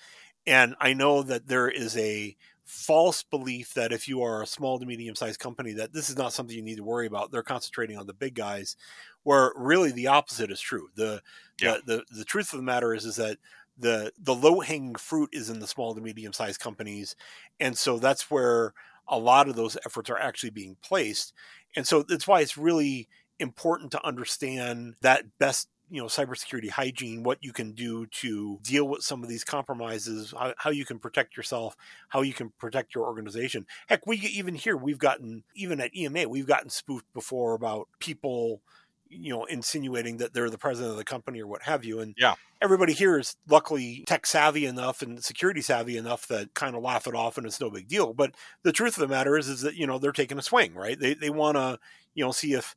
and 0.46 0.76
I 0.80 0.94
know 0.94 1.24
that 1.24 1.48
there 1.48 1.70
is 1.70 1.98
a 1.98 2.36
false 2.68 3.24
belief 3.24 3.74
that 3.76 3.94
if 3.94 4.10
you 4.10 4.22
are 4.22 4.44
a 4.44 4.48
small 4.48 4.78
to 4.78 4.86
medium 4.86 5.16
sized 5.16 5.40
company 5.40 5.72
that 5.72 5.94
this 5.94 6.10
is 6.10 6.18
not 6.18 6.34
something 6.34 6.54
you 6.54 6.62
need 6.62 6.76
to 6.76 6.84
worry 6.84 7.08
about 7.08 7.32
they're 7.32 7.42
concentrating 7.42 7.98
on 7.98 8.06
the 8.06 8.14
big 8.14 8.36
guys 8.36 8.76
where 9.24 9.54
really 9.56 9.90
the 9.94 10.08
opposite 10.08 10.52
is 10.52 10.60
true 10.60 10.90
the 10.96 11.22
yeah. 11.62 11.78
the, 11.86 12.04
the, 12.10 12.18
the 12.18 12.26
truth 12.26 12.52
of 12.52 12.58
the 12.58 12.64
matter 12.64 12.94
is 12.94 13.06
is 13.06 13.16
that 13.16 13.38
the 13.78 14.12
the 14.20 14.36
low 14.36 14.60
hanging 14.60 14.96
fruit 14.96 15.30
is 15.32 15.50
in 15.50 15.60
the 15.60 15.68
small 15.68 15.96
to 15.96 16.02
medium 16.02 16.34
sized 16.34 16.60
companies 16.60 17.16
and 17.62 17.78
so 17.78 17.98
that's 17.98 18.30
where 18.30 18.74
a 19.10 19.18
lot 19.18 19.48
of 19.48 19.56
those 19.56 19.78
efforts 19.86 20.10
are 20.10 20.20
actually 20.20 20.50
being 20.50 20.76
placed 20.82 21.34
and 21.76 21.88
so 21.88 22.04
that's 22.04 22.28
why 22.28 22.42
it's 22.42 22.58
really 22.58 23.08
important 23.40 23.92
to 23.92 24.06
understand 24.06 24.96
that 25.02 25.26
best 25.38 25.70
you 25.90 26.02
know 26.02 26.08
cybersecurity 26.08 26.70
hygiene, 26.70 27.24
what 27.24 27.38
you 27.42 27.54
can 27.54 27.72
do 27.72 28.06
to 28.08 28.60
deal 28.62 28.88
with 28.88 29.04
some 29.04 29.24
of 29.24 29.30
these 29.30 29.44
compromises, 29.44 30.34
how, 30.38 30.54
how, 30.58 30.70
you 30.70 30.86
can 30.86 31.00
protect 31.00 31.38
yourself, 31.38 31.76
how 32.10 32.22
you 32.22 32.34
can 32.34 32.52
protect 32.58 32.94
your 32.94 33.06
organization. 33.06 33.66
Heck, 33.88 34.06
we 34.06 34.18
even 34.18 34.56
here 34.56 34.76
we've 34.76 35.00
gotten 35.00 35.44
even 35.56 35.80
at 35.80 35.96
EMA 35.96 36.28
we've 36.28 36.48
gotten 36.48 36.70
spoofed 36.70 37.12
before 37.14 37.54
about 37.54 37.88
people 38.00 38.62
you 39.10 39.34
know 39.34 39.46
insinuating 39.46 40.18
that 40.18 40.34
they're 40.34 40.50
the 40.50 40.58
president 40.58 40.92
of 40.92 40.98
the 40.98 41.04
company 41.04 41.42
or 41.42 41.48
what 41.48 41.64
have 41.64 41.84
you 41.84 42.00
and 42.00 42.14
yeah 42.18 42.36
everybody 42.62 42.94
here 42.94 43.18
is 43.18 43.36
luckily 43.48 44.04
tech 44.08 44.26
savvy 44.26 44.66
enough 44.66 45.02
and 45.02 45.24
security 45.24 45.62
savvy 45.62 45.98
enough 45.98 46.28
that 46.28 46.54
kind 46.54 46.76
of 46.76 46.84
laugh 46.84 47.08
it 47.08 47.16
off 47.16 47.38
and 47.38 47.46
it's 47.46 47.62
no 47.62 47.70
big 47.70 47.88
deal 47.88 48.14
but 48.14 48.34
the 48.64 48.72
truth 48.72 48.98
of 48.98 49.02
the 49.02 49.08
matter 49.08 49.38
is 49.38 49.48
is 49.48 49.62
that 49.62 49.76
you 49.76 49.86
know 49.88 50.00
they're 50.00 50.12
taking 50.12 50.38
a 50.38 50.44
swing 50.44 50.74
right 50.74 51.00
they, 51.00 51.14
they 51.14 51.30
want 51.30 51.56
to 51.56 51.80
you 52.14 52.24
know 52.24 52.32
see 52.32 52.54
if 52.54 52.76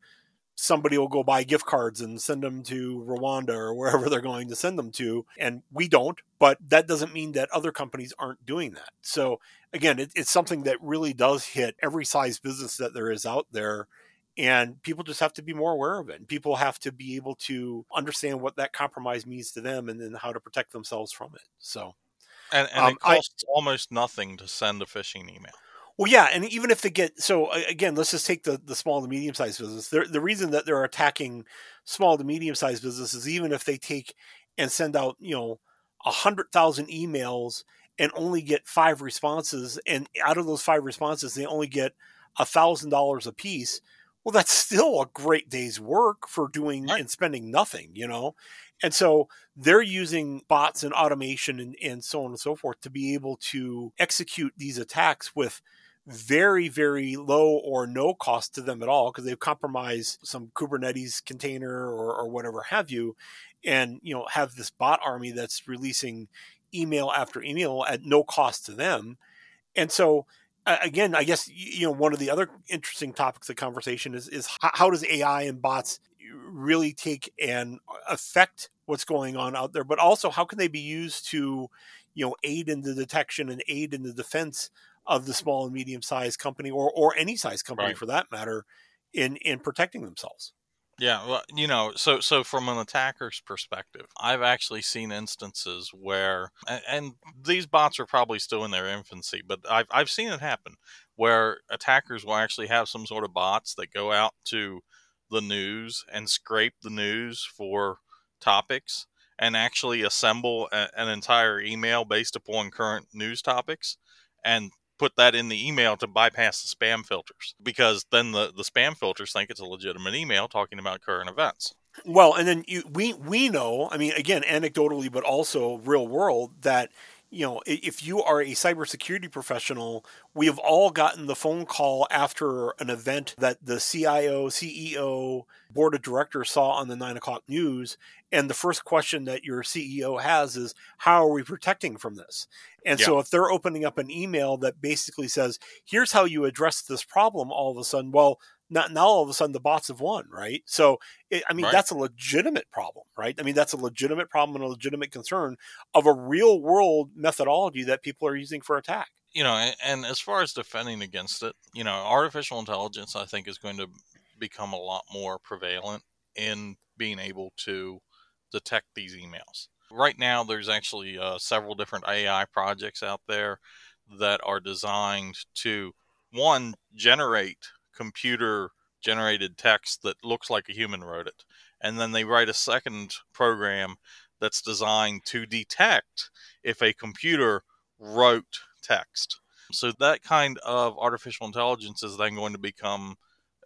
somebody 0.60 0.98
will 0.98 1.08
go 1.08 1.22
buy 1.22 1.42
gift 1.42 1.64
cards 1.64 2.00
and 2.00 2.20
send 2.20 2.42
them 2.42 2.62
to 2.62 3.02
Rwanda 3.08 3.54
or 3.54 3.74
wherever 3.74 4.08
they're 4.10 4.20
going 4.20 4.48
to 4.48 4.56
send 4.56 4.78
them 4.78 4.90
to. 4.92 5.24
And 5.38 5.62
we 5.72 5.88
don't, 5.88 6.18
but 6.38 6.58
that 6.68 6.86
doesn't 6.86 7.14
mean 7.14 7.32
that 7.32 7.50
other 7.50 7.72
companies 7.72 8.12
aren't 8.18 8.44
doing 8.44 8.72
that. 8.72 8.90
So 9.00 9.40
again, 9.72 9.98
it, 9.98 10.12
it's 10.14 10.30
something 10.30 10.64
that 10.64 10.76
really 10.82 11.12
does 11.12 11.46
hit 11.46 11.76
every 11.82 12.04
size 12.04 12.38
business 12.38 12.76
that 12.76 12.94
there 12.94 13.10
is 13.10 13.24
out 13.24 13.46
there. 13.50 13.88
And 14.38 14.80
people 14.82 15.04
just 15.04 15.20
have 15.20 15.32
to 15.34 15.42
be 15.42 15.52
more 15.52 15.72
aware 15.72 15.98
of 15.98 16.08
it. 16.08 16.18
And 16.18 16.28
people 16.28 16.56
have 16.56 16.78
to 16.80 16.92
be 16.92 17.16
able 17.16 17.34
to 17.46 17.84
understand 17.94 18.40
what 18.40 18.56
that 18.56 18.72
compromise 18.72 19.26
means 19.26 19.52
to 19.52 19.60
them 19.60 19.88
and 19.88 20.00
then 20.00 20.14
how 20.14 20.32
to 20.32 20.40
protect 20.40 20.72
themselves 20.72 21.12
from 21.12 21.34
it. 21.34 21.42
So, 21.58 21.94
and, 22.52 22.68
and 22.72 22.84
um, 22.84 22.92
it 22.92 23.00
costs 23.00 23.44
I, 23.46 23.52
almost 23.52 23.92
nothing 23.92 24.36
to 24.38 24.48
send 24.48 24.82
a 24.82 24.86
phishing 24.86 25.28
email. 25.28 25.52
Well, 26.00 26.10
yeah, 26.10 26.28
and 26.32 26.46
even 26.46 26.70
if 26.70 26.80
they 26.80 26.88
get 26.88 27.20
so 27.20 27.50
again, 27.68 27.94
let's 27.94 28.12
just 28.12 28.26
take 28.26 28.44
the 28.44 28.58
the 28.64 28.74
small 28.74 29.02
to 29.02 29.08
medium 29.08 29.34
sized 29.34 29.58
business. 29.58 29.88
They're, 29.88 30.06
the 30.06 30.22
reason 30.22 30.50
that 30.52 30.64
they're 30.64 30.82
attacking 30.82 31.44
small 31.84 32.16
to 32.16 32.24
medium 32.24 32.54
sized 32.54 32.82
businesses, 32.82 33.28
even 33.28 33.52
if 33.52 33.64
they 33.64 33.76
take 33.76 34.14
and 34.56 34.72
send 34.72 34.96
out 34.96 35.16
you 35.20 35.34
know 35.34 35.60
a 36.06 36.10
hundred 36.10 36.46
thousand 36.52 36.88
emails 36.88 37.64
and 37.98 38.10
only 38.14 38.40
get 38.40 38.66
five 38.66 39.02
responses, 39.02 39.78
and 39.86 40.08
out 40.24 40.38
of 40.38 40.46
those 40.46 40.62
five 40.62 40.84
responses, 40.84 41.34
they 41.34 41.44
only 41.44 41.66
get 41.66 41.92
a 42.38 42.46
thousand 42.46 42.88
dollars 42.88 43.26
a 43.26 43.32
piece. 43.32 43.82
Well, 44.24 44.32
that's 44.32 44.52
still 44.52 45.00
a 45.00 45.06
great 45.12 45.48
day's 45.48 45.80
work 45.80 46.28
for 46.28 46.48
doing 46.48 46.86
right. 46.86 47.00
and 47.00 47.10
spending 47.10 47.50
nothing, 47.50 47.90
you 47.94 48.06
know. 48.06 48.34
And 48.82 48.92
so 48.94 49.28
they're 49.56 49.82
using 49.82 50.42
bots 50.48 50.82
and 50.82 50.92
automation 50.92 51.60
and, 51.60 51.76
and 51.82 52.04
so 52.04 52.24
on 52.24 52.30
and 52.30 52.40
so 52.40 52.54
forth 52.54 52.80
to 52.82 52.90
be 52.90 53.14
able 53.14 53.36
to 53.50 53.92
execute 53.98 54.52
these 54.56 54.78
attacks 54.78 55.34
with 55.34 55.60
very, 56.06 56.68
very 56.68 57.16
low 57.16 57.58
or 57.58 57.86
no 57.86 58.14
cost 58.14 58.54
to 58.54 58.62
them 58.62 58.82
at 58.82 58.88
all 58.88 59.10
because 59.10 59.24
they've 59.24 59.38
compromised 59.38 60.18
some 60.22 60.50
Kubernetes 60.54 61.24
container 61.24 61.70
or, 61.70 62.14
or 62.14 62.28
whatever 62.28 62.62
have 62.62 62.90
you, 62.90 63.16
and 63.64 64.00
you 64.02 64.14
know 64.14 64.26
have 64.30 64.54
this 64.54 64.70
bot 64.70 65.00
army 65.04 65.30
that's 65.30 65.68
releasing 65.68 66.28
email 66.74 67.12
after 67.14 67.42
email 67.42 67.84
at 67.88 68.02
no 68.02 68.24
cost 68.24 68.66
to 68.66 68.72
them. 68.72 69.18
And 69.76 69.90
so 69.90 70.26
again, 70.66 71.14
I 71.14 71.24
guess 71.24 71.48
you 71.48 71.86
know 71.86 71.92
one 71.92 72.12
of 72.12 72.18
the 72.18 72.30
other 72.30 72.48
interesting 72.68 73.12
topics 73.12 73.48
of 73.48 73.56
conversation 73.56 74.14
is 74.14 74.28
is 74.28 74.48
how 74.60 74.90
does 74.90 75.04
AI 75.04 75.42
and 75.42 75.60
bots 75.60 76.00
really 76.44 76.92
take 76.92 77.32
and 77.42 77.78
uh, 77.88 77.94
affect 78.08 78.70
what's 78.86 79.04
going 79.04 79.36
on 79.36 79.56
out 79.56 79.72
there, 79.72 79.84
but 79.84 79.98
also 79.98 80.30
how 80.30 80.44
can 80.44 80.58
they 80.58 80.68
be 80.68 80.80
used 80.80 81.28
to 81.30 81.68
you 82.14 82.26
know 82.26 82.34
aid 82.42 82.68
in 82.68 82.82
the 82.82 82.94
detection 82.94 83.48
and 83.48 83.62
aid 83.68 83.94
in 83.94 84.02
the 84.02 84.12
defense 84.12 84.70
of 85.06 85.26
the 85.26 85.34
small 85.34 85.64
and 85.64 85.74
medium 85.74 86.02
sized 86.02 86.38
company 86.38 86.70
or 86.70 86.90
or 86.90 87.14
any 87.16 87.36
size 87.36 87.62
company 87.62 87.88
right. 87.88 87.98
for 87.98 88.06
that 88.06 88.30
matter 88.30 88.64
in 89.12 89.36
in 89.36 89.58
protecting 89.58 90.02
themselves. 90.02 90.52
Yeah, 91.00 91.26
well, 91.26 91.42
you 91.56 91.66
know, 91.66 91.92
so 91.96 92.20
so 92.20 92.44
from 92.44 92.68
an 92.68 92.76
attacker's 92.76 93.40
perspective, 93.46 94.04
I've 94.20 94.42
actually 94.42 94.82
seen 94.82 95.10
instances 95.12 95.90
where, 95.94 96.50
and, 96.68 96.82
and, 96.90 97.12
these 97.42 97.66
bots 97.66 97.98
are 97.98 98.04
probably 98.04 98.38
still 98.38 98.66
in 98.66 98.70
their 98.70 98.86
infancy, 98.86 99.40
but 99.46 99.60
I've 99.68 99.86
I've 99.90 100.10
seen 100.10 100.28
it 100.28 100.40
happen 100.40 100.74
where 101.16 101.60
attackers 101.70 102.22
will 102.26 102.34
actually 102.34 102.66
have 102.66 102.86
some 102.86 103.06
sort 103.06 103.24
of 103.24 103.32
bots 103.32 103.74
that 103.76 103.94
go 103.94 104.12
out 104.12 104.34
to 104.46 104.80
the 105.30 105.40
news 105.40 106.04
and 106.12 106.28
scrape 106.28 106.74
the 106.82 106.90
news 106.90 107.48
for 107.56 107.96
topics 108.38 109.06
and 109.38 109.56
actually 109.56 110.02
assemble 110.02 110.68
a, 110.70 110.88
an 110.98 111.08
entire 111.08 111.62
email 111.62 112.04
based 112.04 112.36
upon 112.36 112.70
current 112.70 113.06
news 113.14 113.40
topics 113.40 113.96
and 114.44 114.70
put 115.00 115.16
that 115.16 115.34
in 115.34 115.48
the 115.48 115.66
email 115.66 115.96
to 115.96 116.06
bypass 116.06 116.62
the 116.62 116.76
spam 116.76 117.06
filters 117.06 117.54
because 117.62 118.04
then 118.12 118.32
the, 118.32 118.52
the 118.54 118.62
spam 118.62 118.94
filters 118.94 119.32
think 119.32 119.48
it's 119.48 119.58
a 119.58 119.64
legitimate 119.64 120.14
email 120.14 120.46
talking 120.46 120.78
about 120.78 121.00
current 121.00 121.30
events. 121.30 121.74
Well, 122.04 122.34
and 122.34 122.46
then 122.46 122.64
you, 122.68 122.82
we 122.92 123.14
we 123.14 123.48
know, 123.48 123.88
I 123.90 123.96
mean, 123.96 124.12
again, 124.12 124.42
anecdotally, 124.42 125.10
but 125.10 125.24
also 125.24 125.78
real 125.78 126.06
world, 126.06 126.50
that 126.60 126.90
you 127.30 127.46
know, 127.46 127.62
if 127.64 128.04
you 128.04 128.22
are 128.22 128.40
a 128.40 128.50
cybersecurity 128.50 129.30
professional, 129.30 130.04
we 130.34 130.46
have 130.46 130.58
all 130.58 130.90
gotten 130.90 131.26
the 131.26 131.36
phone 131.36 131.64
call 131.64 132.08
after 132.10 132.70
an 132.80 132.90
event 132.90 133.36
that 133.38 133.64
the 133.64 133.78
CIO, 133.78 134.48
CEO, 134.48 135.44
board 135.72 135.94
of 135.94 136.02
directors 136.02 136.50
saw 136.50 136.70
on 136.72 136.88
the 136.88 136.96
nine 136.96 137.16
o'clock 137.16 137.44
news. 137.46 137.96
And 138.32 138.50
the 138.50 138.54
first 138.54 138.84
question 138.84 139.26
that 139.26 139.44
your 139.44 139.62
CEO 139.62 140.20
has 140.20 140.56
is, 140.56 140.74
How 140.98 141.24
are 141.24 141.32
we 141.32 141.44
protecting 141.44 141.96
from 141.96 142.16
this? 142.16 142.48
And 142.84 142.98
yeah. 142.98 143.06
so 143.06 143.18
if 143.20 143.30
they're 143.30 143.50
opening 143.50 143.84
up 143.84 143.98
an 143.98 144.10
email 144.10 144.56
that 144.58 144.80
basically 144.80 145.28
says, 145.28 145.60
Here's 145.84 146.12
how 146.12 146.24
you 146.24 146.44
address 146.44 146.82
this 146.82 147.04
problem, 147.04 147.52
all 147.52 147.70
of 147.70 147.76
a 147.76 147.84
sudden, 147.84 148.10
well, 148.10 148.40
not 148.70 148.92
now 148.92 149.06
all 149.06 149.22
of 149.22 149.28
a 149.28 149.34
sudden 149.34 149.52
the 149.52 149.60
bots 149.60 149.88
have 149.88 150.00
won, 150.00 150.28
right? 150.30 150.62
So, 150.64 150.98
it, 151.28 151.42
I 151.48 151.52
mean, 151.52 151.64
right. 151.64 151.72
that's 151.72 151.90
a 151.90 151.96
legitimate 151.96 152.70
problem, 152.70 153.04
right? 153.18 153.34
I 153.38 153.42
mean, 153.42 153.54
that's 153.54 153.72
a 153.72 153.76
legitimate 153.76 154.30
problem 154.30 154.56
and 154.56 154.64
a 154.64 154.68
legitimate 154.68 155.10
concern 155.10 155.56
of 155.94 156.06
a 156.06 156.12
real 156.12 156.60
world 156.60 157.10
methodology 157.14 157.82
that 157.84 158.02
people 158.02 158.28
are 158.28 158.36
using 158.36 158.60
for 158.60 158.76
attack. 158.76 159.08
You 159.32 159.44
know, 159.44 159.70
and 159.84 160.04
as 160.06 160.20
far 160.20 160.42
as 160.42 160.52
defending 160.52 161.02
against 161.02 161.42
it, 161.42 161.54
you 161.74 161.84
know, 161.84 161.92
artificial 161.92 162.58
intelligence, 162.58 163.14
I 163.14 163.24
think, 163.26 163.46
is 163.46 163.58
going 163.58 163.76
to 163.76 163.88
become 164.38 164.72
a 164.72 164.78
lot 164.78 165.04
more 165.12 165.38
prevalent 165.38 166.02
in 166.34 166.76
being 166.96 167.18
able 167.18 167.52
to 167.58 168.00
detect 168.52 168.86
these 168.94 169.16
emails. 169.16 169.68
Right 169.92 170.18
now, 170.18 170.44
there's 170.44 170.68
actually 170.68 171.18
uh, 171.18 171.38
several 171.38 171.74
different 171.74 172.06
AI 172.08 172.44
projects 172.52 173.02
out 173.02 173.20
there 173.28 173.58
that 174.18 174.40
are 174.44 174.60
designed 174.60 175.36
to 175.56 175.92
one 176.32 176.74
generate 176.94 177.58
computer 178.00 178.70
generated 179.00 179.52
text 179.56 180.02
that 180.02 180.24
looks 180.24 180.48
like 180.50 180.68
a 180.68 180.78
human 180.80 181.02
wrote 181.04 181.26
it. 181.26 181.44
And 181.80 181.98
then 181.98 182.12
they 182.12 182.24
write 182.24 182.48
a 182.48 182.54
second 182.70 183.14
program 183.32 183.96
that's 184.40 184.62
designed 184.62 185.20
to 185.26 185.46
detect 185.46 186.30
if 186.62 186.82
a 186.82 187.00
computer 187.04 187.62
wrote 187.98 188.54
text. 188.82 189.40
So 189.72 189.92
that 189.98 190.22
kind 190.22 190.58
of 190.58 190.98
artificial 190.98 191.46
intelligence 191.46 192.02
is 192.02 192.16
then 192.16 192.34
going 192.34 192.54
to 192.54 192.58
become 192.72 193.16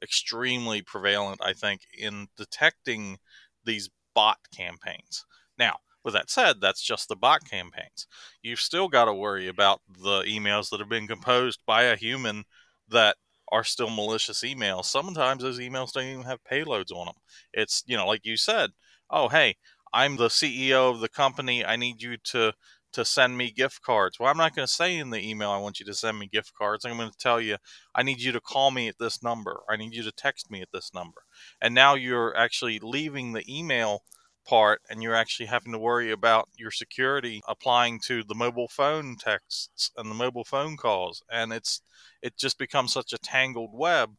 extremely 0.02 0.82
prevalent, 0.82 1.40
I 1.42 1.52
think, 1.52 1.80
in 1.96 2.28
detecting 2.36 3.18
these 3.64 3.88
bot 4.14 4.38
campaigns. 4.52 5.24
Now, 5.58 5.76
With 6.04 6.12
that 6.14 6.30
said, 6.30 6.60
that's 6.60 6.82
just 6.82 7.08
the 7.08 7.16
bot 7.16 7.48
campaigns. 7.48 8.06
You've 8.42 8.60
still 8.60 8.88
got 8.88 9.06
to 9.06 9.14
worry 9.14 9.48
about 9.48 9.80
the 9.88 10.20
emails 10.22 10.68
that 10.70 10.80
have 10.80 10.88
been 10.88 11.08
composed 11.08 11.60
by 11.66 11.84
a 11.84 11.96
human 11.96 12.44
that 12.90 13.16
are 13.52 13.64
still 13.64 13.90
malicious 13.90 14.42
emails. 14.42 14.86
Sometimes 14.86 15.42
those 15.42 15.58
emails 15.58 15.92
don't 15.92 16.04
even 16.04 16.22
have 16.24 16.44
payloads 16.50 16.92
on 16.92 17.06
them. 17.06 17.14
It's, 17.52 17.82
you 17.86 17.96
know, 17.96 18.06
like 18.06 18.24
you 18.24 18.36
said, 18.36 18.70
oh, 19.10 19.28
hey, 19.28 19.56
I'm 19.92 20.16
the 20.16 20.28
CEO 20.28 20.90
of 20.90 21.00
the 21.00 21.08
company. 21.08 21.64
I 21.64 21.76
need 21.76 22.02
you 22.02 22.16
to 22.24 22.54
to 22.94 23.04
send 23.04 23.36
me 23.36 23.50
gift 23.50 23.82
cards. 23.82 24.20
Well, 24.20 24.30
I'm 24.30 24.36
not 24.36 24.54
going 24.54 24.68
to 24.68 24.72
say 24.72 24.96
in 24.96 25.10
the 25.10 25.18
email 25.18 25.50
I 25.50 25.58
want 25.58 25.80
you 25.80 25.86
to 25.86 25.94
send 25.94 26.16
me 26.16 26.28
gift 26.28 26.52
cards. 26.56 26.84
I'm 26.84 26.96
going 26.96 27.10
to 27.10 27.18
tell 27.18 27.40
you 27.40 27.56
I 27.92 28.04
need 28.04 28.20
you 28.20 28.30
to 28.30 28.40
call 28.40 28.70
me 28.70 28.86
at 28.86 28.98
this 29.00 29.20
number. 29.20 29.62
I 29.68 29.76
need 29.76 29.94
you 29.94 30.04
to 30.04 30.12
text 30.12 30.48
me 30.48 30.62
at 30.62 30.68
this 30.72 30.92
number. 30.94 31.22
And 31.60 31.74
now 31.74 31.94
you're 31.96 32.36
actually 32.36 32.78
leaving 32.78 33.32
the 33.32 33.42
email 33.48 34.04
part 34.44 34.80
and 34.90 35.02
you're 35.02 35.14
actually 35.14 35.46
having 35.46 35.72
to 35.72 35.78
worry 35.78 36.10
about 36.12 36.48
your 36.56 36.70
security 36.70 37.40
applying 37.48 38.00
to 38.06 38.22
the 38.24 38.34
mobile 38.34 38.68
phone 38.68 39.16
texts 39.16 39.90
and 39.96 40.10
the 40.10 40.14
mobile 40.14 40.44
phone 40.44 40.76
calls. 40.76 41.22
And 41.30 41.52
it's 41.52 41.82
it 42.22 42.36
just 42.36 42.58
becomes 42.58 42.92
such 42.92 43.12
a 43.12 43.18
tangled 43.18 43.70
web 43.72 44.10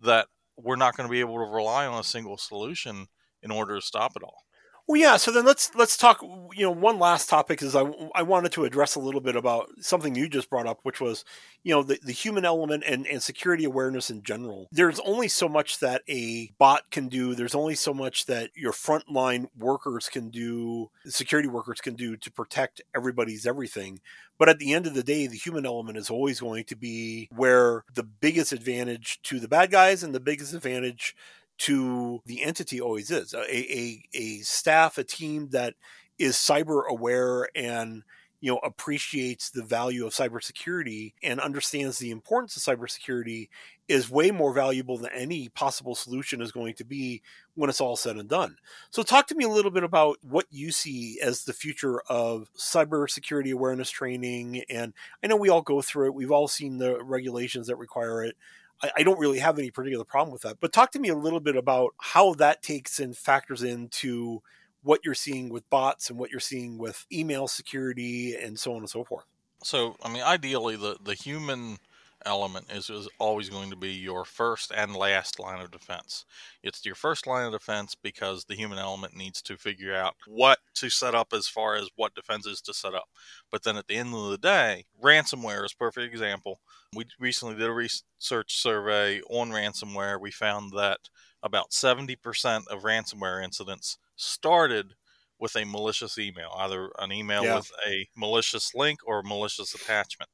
that 0.00 0.28
we're 0.56 0.76
not 0.76 0.96
going 0.96 1.08
to 1.08 1.12
be 1.12 1.20
able 1.20 1.36
to 1.36 1.52
rely 1.52 1.86
on 1.86 2.00
a 2.00 2.04
single 2.04 2.38
solution 2.38 3.06
in 3.42 3.50
order 3.50 3.76
to 3.76 3.82
stop 3.82 4.12
it 4.16 4.22
all 4.22 4.45
well, 4.86 5.00
yeah. 5.00 5.16
So 5.16 5.32
then 5.32 5.44
let's 5.44 5.74
let's 5.74 5.96
talk. 5.96 6.22
You 6.22 6.62
know, 6.62 6.70
one 6.70 6.98
last 7.00 7.28
topic 7.28 7.60
is 7.60 7.74
I, 7.74 7.90
I 8.14 8.22
wanted 8.22 8.52
to 8.52 8.64
address 8.64 8.94
a 8.94 9.00
little 9.00 9.20
bit 9.20 9.34
about 9.34 9.68
something 9.80 10.14
you 10.14 10.28
just 10.28 10.48
brought 10.48 10.66
up, 10.66 10.78
which 10.84 11.00
was 11.00 11.24
you 11.64 11.74
know 11.74 11.82
the, 11.82 11.98
the 12.04 12.12
human 12.12 12.44
element 12.44 12.84
and, 12.86 13.04
and 13.06 13.20
security 13.20 13.64
awareness 13.64 14.10
in 14.10 14.22
general. 14.22 14.68
There's 14.70 15.00
only 15.00 15.26
so 15.26 15.48
much 15.48 15.80
that 15.80 16.02
a 16.08 16.52
bot 16.58 16.90
can 16.92 17.08
do. 17.08 17.34
There's 17.34 17.54
only 17.54 17.74
so 17.74 17.92
much 17.92 18.26
that 18.26 18.50
your 18.54 18.72
frontline 18.72 19.48
workers 19.58 20.08
can 20.08 20.30
do, 20.30 20.90
security 21.06 21.48
workers 21.48 21.80
can 21.80 21.94
do 21.94 22.16
to 22.16 22.30
protect 22.30 22.80
everybody's 22.94 23.44
everything. 23.44 24.00
But 24.38 24.48
at 24.48 24.58
the 24.58 24.72
end 24.72 24.86
of 24.86 24.94
the 24.94 25.02
day, 25.02 25.26
the 25.26 25.36
human 25.36 25.66
element 25.66 25.98
is 25.98 26.10
always 26.10 26.40
going 26.40 26.64
to 26.64 26.76
be 26.76 27.28
where 27.34 27.84
the 27.92 28.02
biggest 28.04 28.52
advantage 28.52 29.20
to 29.24 29.40
the 29.40 29.48
bad 29.48 29.70
guys 29.72 30.02
and 30.04 30.14
the 30.14 30.20
biggest 30.20 30.54
advantage 30.54 31.16
to 31.58 32.20
the 32.26 32.42
entity 32.42 32.80
always 32.80 33.10
is 33.10 33.34
a, 33.34 33.40
a, 33.40 34.02
a 34.14 34.38
staff, 34.38 34.98
a 34.98 35.04
team 35.04 35.48
that 35.50 35.74
is 36.18 36.36
cyber 36.36 36.86
aware 36.88 37.48
and 37.54 38.02
you 38.40 38.52
know 38.52 38.58
appreciates 38.58 39.50
the 39.50 39.62
value 39.62 40.06
of 40.06 40.12
cybersecurity 40.12 41.14
and 41.22 41.40
understands 41.40 41.98
the 41.98 42.10
importance 42.10 42.56
of 42.56 42.62
cybersecurity 42.62 43.48
is 43.88 44.10
way 44.10 44.30
more 44.30 44.52
valuable 44.52 44.98
than 44.98 45.10
any 45.12 45.48
possible 45.48 45.94
solution 45.94 46.42
is 46.42 46.52
going 46.52 46.74
to 46.74 46.84
be 46.84 47.22
when 47.54 47.70
it's 47.70 47.80
all 47.80 47.96
said 47.96 48.16
and 48.16 48.28
done. 48.28 48.56
So 48.90 49.02
talk 49.02 49.26
to 49.28 49.34
me 49.34 49.44
a 49.44 49.48
little 49.48 49.70
bit 49.70 49.84
about 49.84 50.18
what 50.22 50.46
you 50.50 50.70
see 50.72 51.18
as 51.22 51.44
the 51.44 51.52
future 51.52 52.00
of 52.08 52.50
cybersecurity 52.58 53.52
awareness 53.52 53.90
training 53.90 54.62
and 54.68 54.92
I 55.22 55.28
know 55.28 55.36
we 55.36 55.48
all 55.48 55.62
go 55.62 55.80
through 55.80 56.08
it. 56.08 56.14
We've 56.14 56.32
all 56.32 56.48
seen 56.48 56.78
the 56.78 57.02
regulations 57.02 57.68
that 57.68 57.76
require 57.76 58.24
it. 58.24 58.36
I, 58.82 58.90
I 58.98 59.02
don't 59.02 59.18
really 59.18 59.38
have 59.38 59.58
any 59.58 59.70
particular 59.70 60.04
problem 60.04 60.32
with 60.32 60.42
that. 60.42 60.58
But 60.60 60.72
talk 60.72 60.92
to 60.92 60.98
me 60.98 61.08
a 61.08 61.16
little 61.16 61.40
bit 61.40 61.56
about 61.56 61.94
how 61.98 62.34
that 62.34 62.62
takes 62.62 62.98
and 63.00 63.16
factors 63.16 63.62
into 63.62 64.42
what 64.82 65.00
you're 65.04 65.14
seeing 65.14 65.48
with 65.48 65.68
bots 65.68 66.10
and 66.10 66.18
what 66.18 66.30
you're 66.30 66.40
seeing 66.40 66.78
with 66.78 67.06
email 67.12 67.48
security 67.48 68.36
and 68.36 68.58
so 68.58 68.72
on 68.72 68.78
and 68.78 68.90
so 68.90 69.04
forth. 69.04 69.24
So, 69.62 69.96
I 70.02 70.12
mean, 70.12 70.22
ideally, 70.22 70.76
the, 70.76 70.96
the 71.02 71.14
human 71.14 71.78
element 72.26 72.66
is, 72.70 72.90
is 72.90 73.08
always 73.18 73.48
going 73.48 73.70
to 73.70 73.76
be 73.76 73.92
your 73.92 74.24
first 74.24 74.72
and 74.74 74.94
last 74.94 75.38
line 75.38 75.60
of 75.60 75.70
defense. 75.70 76.24
It's 76.62 76.84
your 76.84 76.94
first 76.94 77.26
line 77.26 77.46
of 77.46 77.52
defense 77.52 77.94
because 77.94 78.44
the 78.44 78.54
human 78.54 78.78
element 78.78 79.16
needs 79.16 79.40
to 79.42 79.56
figure 79.56 79.94
out 79.94 80.14
what 80.26 80.58
to 80.74 80.90
set 80.90 81.14
up 81.14 81.32
as 81.32 81.46
far 81.46 81.76
as 81.76 81.88
what 81.96 82.14
defenses 82.14 82.60
to 82.62 82.74
set 82.74 82.94
up. 82.94 83.08
But 83.50 83.62
then 83.62 83.76
at 83.76 83.86
the 83.86 83.96
end 83.96 84.14
of 84.14 84.30
the 84.30 84.38
day, 84.38 84.84
ransomware 85.02 85.64
is 85.64 85.72
a 85.72 85.76
perfect 85.76 86.12
example. 86.12 86.60
We 86.94 87.04
recently 87.18 87.54
did 87.54 87.68
a 87.68 87.72
research 87.72 88.60
survey 88.60 89.20
on 89.30 89.50
ransomware. 89.50 90.20
We 90.20 90.30
found 90.30 90.72
that 90.72 91.00
about 91.42 91.70
70% 91.70 92.66
of 92.68 92.82
ransomware 92.82 93.42
incidents 93.42 93.98
started 94.16 94.94
with 95.38 95.54
a 95.54 95.64
malicious 95.64 96.18
email, 96.18 96.50
either 96.56 96.90
an 96.98 97.12
email 97.12 97.44
yeah. 97.44 97.56
with 97.56 97.70
a 97.86 98.08
malicious 98.16 98.74
link 98.74 99.00
or 99.06 99.20
a 99.20 99.24
malicious 99.24 99.74
attachment 99.74 100.30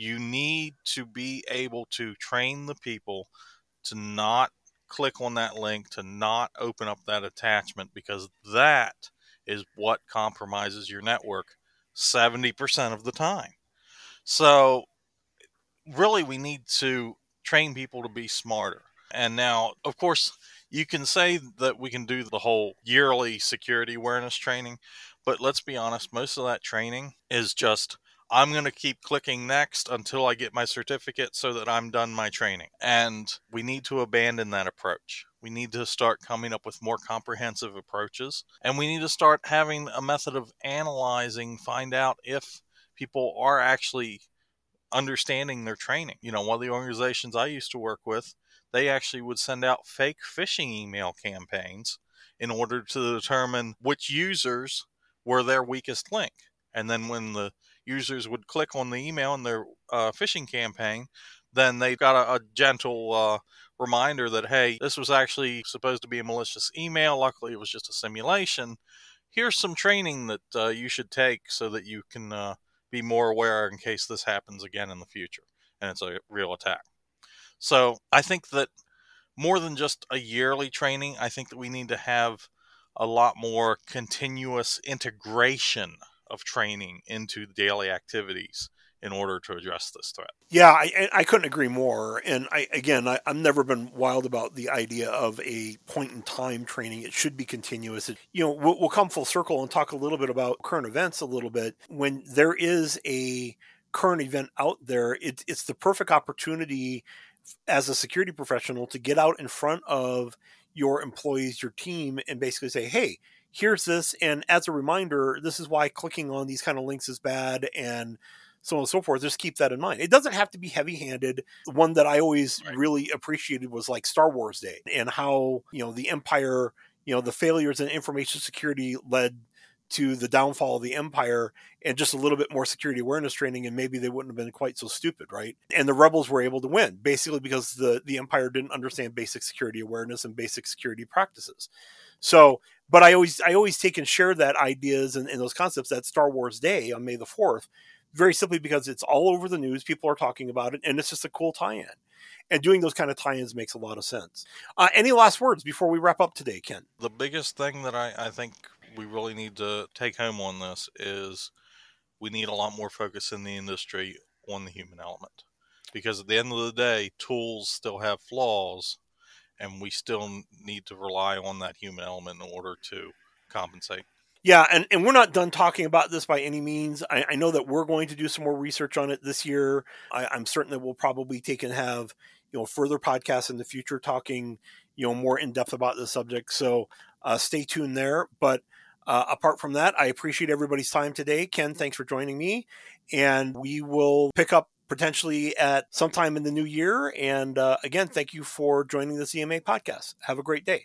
you 0.00 0.18
need 0.18 0.74
to 0.84 1.04
be 1.04 1.44
able 1.50 1.86
to 1.90 2.14
train 2.14 2.64
the 2.64 2.74
people 2.74 3.28
to 3.84 3.94
not 3.94 4.50
click 4.88 5.20
on 5.20 5.34
that 5.34 5.56
link, 5.56 5.90
to 5.90 6.02
not 6.02 6.50
open 6.58 6.88
up 6.88 6.98
that 7.06 7.22
attachment, 7.22 7.90
because 7.92 8.30
that 8.52 9.10
is 9.46 9.62
what 9.74 10.00
compromises 10.10 10.88
your 10.88 11.02
network 11.02 11.56
70% 11.94 12.94
of 12.94 13.04
the 13.04 13.12
time. 13.12 13.52
So, 14.24 14.84
really, 15.94 16.22
we 16.22 16.38
need 16.38 16.62
to 16.78 17.16
train 17.44 17.74
people 17.74 18.02
to 18.02 18.08
be 18.08 18.26
smarter. 18.26 18.82
And 19.12 19.36
now, 19.36 19.74
of 19.84 19.98
course, 19.98 20.32
you 20.70 20.86
can 20.86 21.04
say 21.04 21.40
that 21.58 21.78
we 21.78 21.90
can 21.90 22.06
do 22.06 22.24
the 22.24 22.38
whole 22.38 22.74
yearly 22.82 23.38
security 23.38 23.94
awareness 23.94 24.36
training, 24.36 24.78
but 25.26 25.40
let's 25.40 25.60
be 25.60 25.76
honest, 25.76 26.12
most 26.12 26.38
of 26.38 26.44
that 26.44 26.62
training 26.62 27.12
is 27.30 27.52
just 27.52 27.98
I'm 28.32 28.52
going 28.52 28.64
to 28.64 28.70
keep 28.70 29.02
clicking 29.02 29.48
next 29.48 29.88
until 29.88 30.24
I 30.24 30.34
get 30.34 30.54
my 30.54 30.64
certificate 30.64 31.34
so 31.34 31.52
that 31.52 31.68
I'm 31.68 31.90
done 31.90 32.12
my 32.12 32.30
training. 32.30 32.68
And 32.80 33.28
we 33.50 33.64
need 33.64 33.84
to 33.86 34.00
abandon 34.00 34.50
that 34.50 34.68
approach. 34.68 35.26
We 35.42 35.50
need 35.50 35.72
to 35.72 35.84
start 35.84 36.20
coming 36.20 36.52
up 36.52 36.64
with 36.64 36.82
more 36.82 36.98
comprehensive 36.98 37.74
approaches. 37.74 38.44
And 38.62 38.78
we 38.78 38.86
need 38.86 39.00
to 39.00 39.08
start 39.08 39.40
having 39.44 39.88
a 39.88 40.00
method 40.00 40.36
of 40.36 40.52
analyzing, 40.62 41.58
find 41.58 41.92
out 41.92 42.18
if 42.22 42.62
people 42.94 43.34
are 43.36 43.58
actually 43.58 44.20
understanding 44.92 45.64
their 45.64 45.76
training. 45.76 46.16
You 46.20 46.30
know, 46.30 46.42
one 46.42 46.54
of 46.54 46.60
the 46.60 46.70
organizations 46.70 47.34
I 47.34 47.46
used 47.46 47.72
to 47.72 47.78
work 47.78 48.00
with, 48.04 48.34
they 48.72 48.88
actually 48.88 49.22
would 49.22 49.40
send 49.40 49.64
out 49.64 49.88
fake 49.88 50.18
phishing 50.36 50.72
email 50.72 51.14
campaigns 51.20 51.98
in 52.38 52.52
order 52.52 52.82
to 52.82 53.14
determine 53.14 53.74
which 53.82 54.08
users 54.08 54.86
were 55.24 55.42
their 55.42 55.64
weakest 55.64 56.12
link. 56.12 56.32
And 56.72 56.88
then 56.88 57.08
when 57.08 57.32
the 57.32 57.50
users 57.90 58.28
would 58.28 58.46
click 58.46 58.74
on 58.74 58.90
the 58.90 58.96
email 58.96 59.34
in 59.34 59.42
their 59.42 59.64
uh, 59.92 60.12
phishing 60.12 60.50
campaign, 60.50 61.06
then 61.52 61.78
they 61.78 61.96
got 61.96 62.16
a, 62.16 62.34
a 62.34 62.40
gentle 62.54 63.12
uh, 63.12 63.38
reminder 63.78 64.30
that, 64.30 64.46
hey, 64.46 64.78
this 64.80 64.96
was 64.96 65.10
actually 65.10 65.62
supposed 65.66 66.02
to 66.02 66.08
be 66.08 66.20
a 66.20 66.24
malicious 66.24 66.70
email. 66.76 67.18
Luckily, 67.18 67.52
it 67.52 67.60
was 67.60 67.70
just 67.70 67.88
a 67.88 67.92
simulation. 67.92 68.76
Here's 69.30 69.58
some 69.58 69.74
training 69.74 70.28
that 70.28 70.40
uh, 70.54 70.68
you 70.68 70.88
should 70.88 71.10
take 71.10 71.42
so 71.48 71.68
that 71.70 71.84
you 71.84 72.02
can 72.10 72.32
uh, 72.32 72.54
be 72.90 73.02
more 73.02 73.30
aware 73.30 73.68
in 73.68 73.78
case 73.78 74.06
this 74.06 74.24
happens 74.24 74.64
again 74.64 74.90
in 74.90 74.98
the 75.00 75.06
future 75.06 75.42
and 75.80 75.90
it's 75.90 76.02
a 76.02 76.18
real 76.28 76.52
attack. 76.52 76.82
So 77.58 77.98
I 78.12 78.22
think 78.22 78.48
that 78.48 78.68
more 79.36 79.58
than 79.58 79.76
just 79.76 80.06
a 80.10 80.18
yearly 80.18 80.70
training, 80.70 81.16
I 81.20 81.28
think 81.28 81.48
that 81.48 81.58
we 81.58 81.68
need 81.68 81.88
to 81.88 81.96
have 81.96 82.48
a 82.96 83.06
lot 83.06 83.34
more 83.36 83.78
continuous 83.86 84.80
integration 84.84 85.96
of 86.30 86.44
training 86.44 87.00
into 87.06 87.46
daily 87.46 87.90
activities 87.90 88.70
in 89.02 89.12
order 89.12 89.40
to 89.40 89.54
address 89.54 89.90
this 89.90 90.12
threat. 90.14 90.30
Yeah, 90.50 90.70
I, 90.70 91.08
I 91.12 91.24
couldn't 91.24 91.46
agree 91.46 91.68
more. 91.68 92.20
And 92.24 92.46
I 92.52 92.66
again, 92.72 93.08
I, 93.08 93.18
have 93.26 93.36
never 93.36 93.64
been 93.64 93.90
wild 93.94 94.26
about 94.26 94.54
the 94.54 94.68
idea 94.68 95.10
of 95.10 95.40
a 95.40 95.76
point 95.86 96.12
in 96.12 96.22
time 96.22 96.64
training. 96.64 97.02
It 97.02 97.12
should 97.12 97.36
be 97.36 97.44
continuous. 97.44 98.08
It, 98.08 98.18
you 98.32 98.44
know, 98.44 98.52
we'll, 98.52 98.78
we'll 98.78 98.90
come 98.90 99.08
full 99.08 99.24
circle 99.24 99.62
and 99.62 99.70
talk 99.70 99.92
a 99.92 99.96
little 99.96 100.18
bit 100.18 100.28
about 100.28 100.62
current 100.62 100.86
events 100.86 101.20
a 101.20 101.26
little 101.26 101.50
bit. 101.50 101.76
When 101.88 102.22
there 102.26 102.52
is 102.52 103.00
a 103.06 103.56
current 103.92 104.22
event 104.22 104.50
out 104.58 104.78
there, 104.84 105.14
it, 105.14 105.44
it's 105.46 105.64
the 105.64 105.74
perfect 105.74 106.10
opportunity 106.10 107.04
as 107.66 107.88
a 107.88 107.94
security 107.94 108.32
professional 108.32 108.86
to 108.88 108.98
get 108.98 109.18
out 109.18 109.40
in 109.40 109.48
front 109.48 109.82
of 109.86 110.36
your 110.74 111.02
employees, 111.02 111.62
your 111.62 111.72
team, 111.72 112.20
and 112.28 112.38
basically 112.38 112.68
say, 112.68 112.84
hey, 112.86 113.18
here's 113.52 113.84
this 113.84 114.14
and 114.20 114.44
as 114.48 114.68
a 114.68 114.72
reminder 114.72 115.38
this 115.42 115.58
is 115.58 115.68
why 115.68 115.88
clicking 115.88 116.30
on 116.30 116.46
these 116.46 116.62
kind 116.62 116.78
of 116.78 116.84
links 116.84 117.08
is 117.08 117.18
bad 117.18 117.68
and 117.76 118.18
so 118.62 118.76
on 118.76 118.80
and 118.80 118.88
so 118.88 119.02
forth 119.02 119.22
just 119.22 119.38
keep 119.38 119.56
that 119.56 119.72
in 119.72 119.80
mind. 119.80 120.00
It 120.00 120.10
doesn't 120.10 120.34
have 120.34 120.50
to 120.50 120.58
be 120.58 120.68
heavy 120.68 120.96
handed 120.96 121.44
one 121.66 121.94
that 121.94 122.06
i 122.06 122.20
always 122.20 122.62
right. 122.66 122.76
really 122.76 123.10
appreciated 123.12 123.70
was 123.70 123.88
like 123.88 124.06
star 124.06 124.30
wars 124.30 124.60
day 124.60 124.80
and 124.94 125.10
how 125.10 125.62
you 125.72 125.80
know 125.80 125.92
the 125.92 126.10
empire 126.10 126.72
you 127.04 127.14
know 127.14 127.20
the 127.20 127.32
failures 127.32 127.80
in 127.80 127.88
information 127.88 128.40
security 128.40 128.96
led 129.08 129.38
to 129.90 130.14
the 130.14 130.28
downfall 130.28 130.76
of 130.76 130.82
the 130.82 130.94
empire 130.94 131.52
and 131.82 131.98
just 131.98 132.14
a 132.14 132.16
little 132.16 132.38
bit 132.38 132.52
more 132.52 132.64
security 132.64 133.00
awareness 133.00 133.32
training 133.32 133.66
and 133.66 133.74
maybe 133.74 133.98
they 133.98 134.08
wouldn't 134.08 134.30
have 134.30 134.36
been 134.36 134.52
quite 134.52 134.78
so 134.78 134.86
stupid 134.86 135.26
right? 135.32 135.56
And 135.74 135.88
the 135.88 135.94
rebels 135.94 136.28
were 136.28 136.42
able 136.42 136.60
to 136.60 136.68
win 136.68 136.98
basically 137.02 137.40
because 137.40 137.72
the 137.72 138.00
the 138.04 138.18
empire 138.18 138.50
didn't 138.50 138.72
understand 138.72 139.14
basic 139.14 139.42
security 139.42 139.80
awareness 139.80 140.24
and 140.24 140.36
basic 140.36 140.66
security 140.66 141.04
practices. 141.04 141.68
So 142.20 142.60
but 142.90 143.02
I 143.02 143.12
always 143.12 143.40
I 143.40 143.54
always 143.54 143.78
take 143.78 143.98
and 143.98 144.06
share 144.06 144.34
that 144.34 144.56
ideas 144.56 145.16
and, 145.16 145.28
and 145.28 145.40
those 145.40 145.54
concepts 145.54 145.90
that 145.90 146.06
Star 146.06 146.30
Wars 146.30 146.60
Day 146.60 146.92
on 146.92 147.04
May 147.04 147.16
the 147.16 147.26
fourth, 147.26 147.68
very 148.12 148.34
simply 148.34 148.58
because 148.58 148.88
it's 148.88 149.02
all 149.02 149.28
over 149.28 149.48
the 149.48 149.58
news. 149.58 149.84
People 149.84 150.10
are 150.10 150.14
talking 150.14 150.50
about 150.50 150.74
it, 150.74 150.80
and 150.84 150.98
it's 150.98 151.10
just 151.10 151.24
a 151.24 151.30
cool 151.30 151.52
tie-in. 151.52 151.86
And 152.50 152.62
doing 152.62 152.80
those 152.80 152.94
kind 152.94 153.10
of 153.10 153.16
tie-ins 153.16 153.54
makes 153.54 153.74
a 153.74 153.78
lot 153.78 153.96
of 153.96 154.04
sense. 154.04 154.44
Uh, 154.76 154.88
any 154.94 155.12
last 155.12 155.40
words 155.40 155.62
before 155.62 155.88
we 155.88 155.98
wrap 155.98 156.20
up 156.20 156.34
today, 156.34 156.60
Ken? 156.60 156.82
The 156.98 157.08
biggest 157.08 157.56
thing 157.56 157.82
that 157.82 157.94
I, 157.94 158.12
I 158.18 158.30
think 158.30 158.54
we 158.96 159.04
really 159.04 159.34
need 159.34 159.56
to 159.56 159.86
take 159.94 160.16
home 160.16 160.40
on 160.40 160.58
this 160.58 160.88
is 160.96 161.52
we 162.18 162.28
need 162.28 162.48
a 162.48 162.54
lot 162.54 162.76
more 162.76 162.90
focus 162.90 163.30
in 163.30 163.44
the 163.44 163.56
industry 163.56 164.18
on 164.48 164.64
the 164.64 164.70
human 164.70 164.98
element 165.00 165.44
because 165.92 166.20
at 166.20 166.26
the 166.26 166.38
end 166.38 166.52
of 166.52 166.58
the 166.58 166.72
day 166.72 167.10
tools 167.18 167.68
still 167.68 167.98
have 167.98 168.20
flaws 168.20 168.98
and 169.60 169.80
we 169.80 169.90
still 169.90 170.42
need 170.64 170.86
to 170.86 170.96
rely 170.96 171.36
on 171.36 171.60
that 171.60 171.76
human 171.76 172.04
element 172.04 172.42
in 172.42 172.50
order 172.52 172.76
to 172.90 173.10
compensate 173.48 174.04
yeah, 174.42 174.64
and, 174.72 174.86
and 174.90 175.04
we're 175.04 175.12
not 175.12 175.34
done 175.34 175.50
talking 175.50 175.84
about 175.84 176.10
this 176.10 176.24
by 176.24 176.40
any 176.40 176.62
means. 176.62 177.02
I, 177.10 177.26
I 177.30 177.34
know 177.36 177.50
that 177.50 177.66
we're 177.66 177.84
going 177.84 178.08
to 178.08 178.14
do 178.14 178.26
some 178.26 178.44
more 178.44 178.56
research 178.56 178.96
on 178.96 179.10
it 179.10 179.22
this 179.22 179.44
year. 179.44 179.84
I, 180.10 180.28
I'm 180.30 180.46
certain 180.46 180.70
that 180.70 180.78
we'll 180.78 180.94
probably 180.94 181.40
take 181.40 181.62
and 181.62 181.74
have 181.74 182.14
you 182.52 182.58
know 182.58 182.64
further 182.64 182.98
podcasts 182.98 183.50
in 183.50 183.58
the 183.58 183.64
future 183.64 183.98
talking 183.98 184.58
you 184.96 185.06
know 185.06 185.14
more 185.14 185.38
in 185.38 185.52
depth 185.52 185.74
about 185.74 185.96
the 185.96 186.06
subject. 186.06 186.54
So 186.54 186.88
uh, 187.22 187.36
stay 187.36 187.64
tuned 187.64 187.98
there. 187.98 188.28
But 188.40 188.62
uh, 189.06 189.24
apart 189.28 189.60
from 189.60 189.74
that, 189.74 189.94
I 190.00 190.06
appreciate 190.06 190.48
everybody's 190.48 190.90
time 190.90 191.12
today. 191.12 191.46
Ken, 191.46 191.74
thanks 191.74 191.98
for 191.98 192.04
joining 192.04 192.38
me, 192.38 192.66
and 193.12 193.54
we 193.54 193.82
will 193.82 194.30
pick 194.34 194.54
up 194.54 194.70
potentially 194.90 195.56
at 195.56 195.86
sometime 195.94 196.36
in 196.36 196.42
the 196.42 196.50
new 196.50 196.64
year. 196.64 197.14
And 197.18 197.56
uh, 197.56 197.78
again, 197.82 198.08
thank 198.08 198.34
you 198.34 198.44
for 198.44 198.84
joining 198.84 199.16
the 199.16 199.30
EMA 199.34 199.60
podcast. 199.60 200.16
Have 200.22 200.38
a 200.38 200.42
great 200.42 200.66
day. 200.66 200.78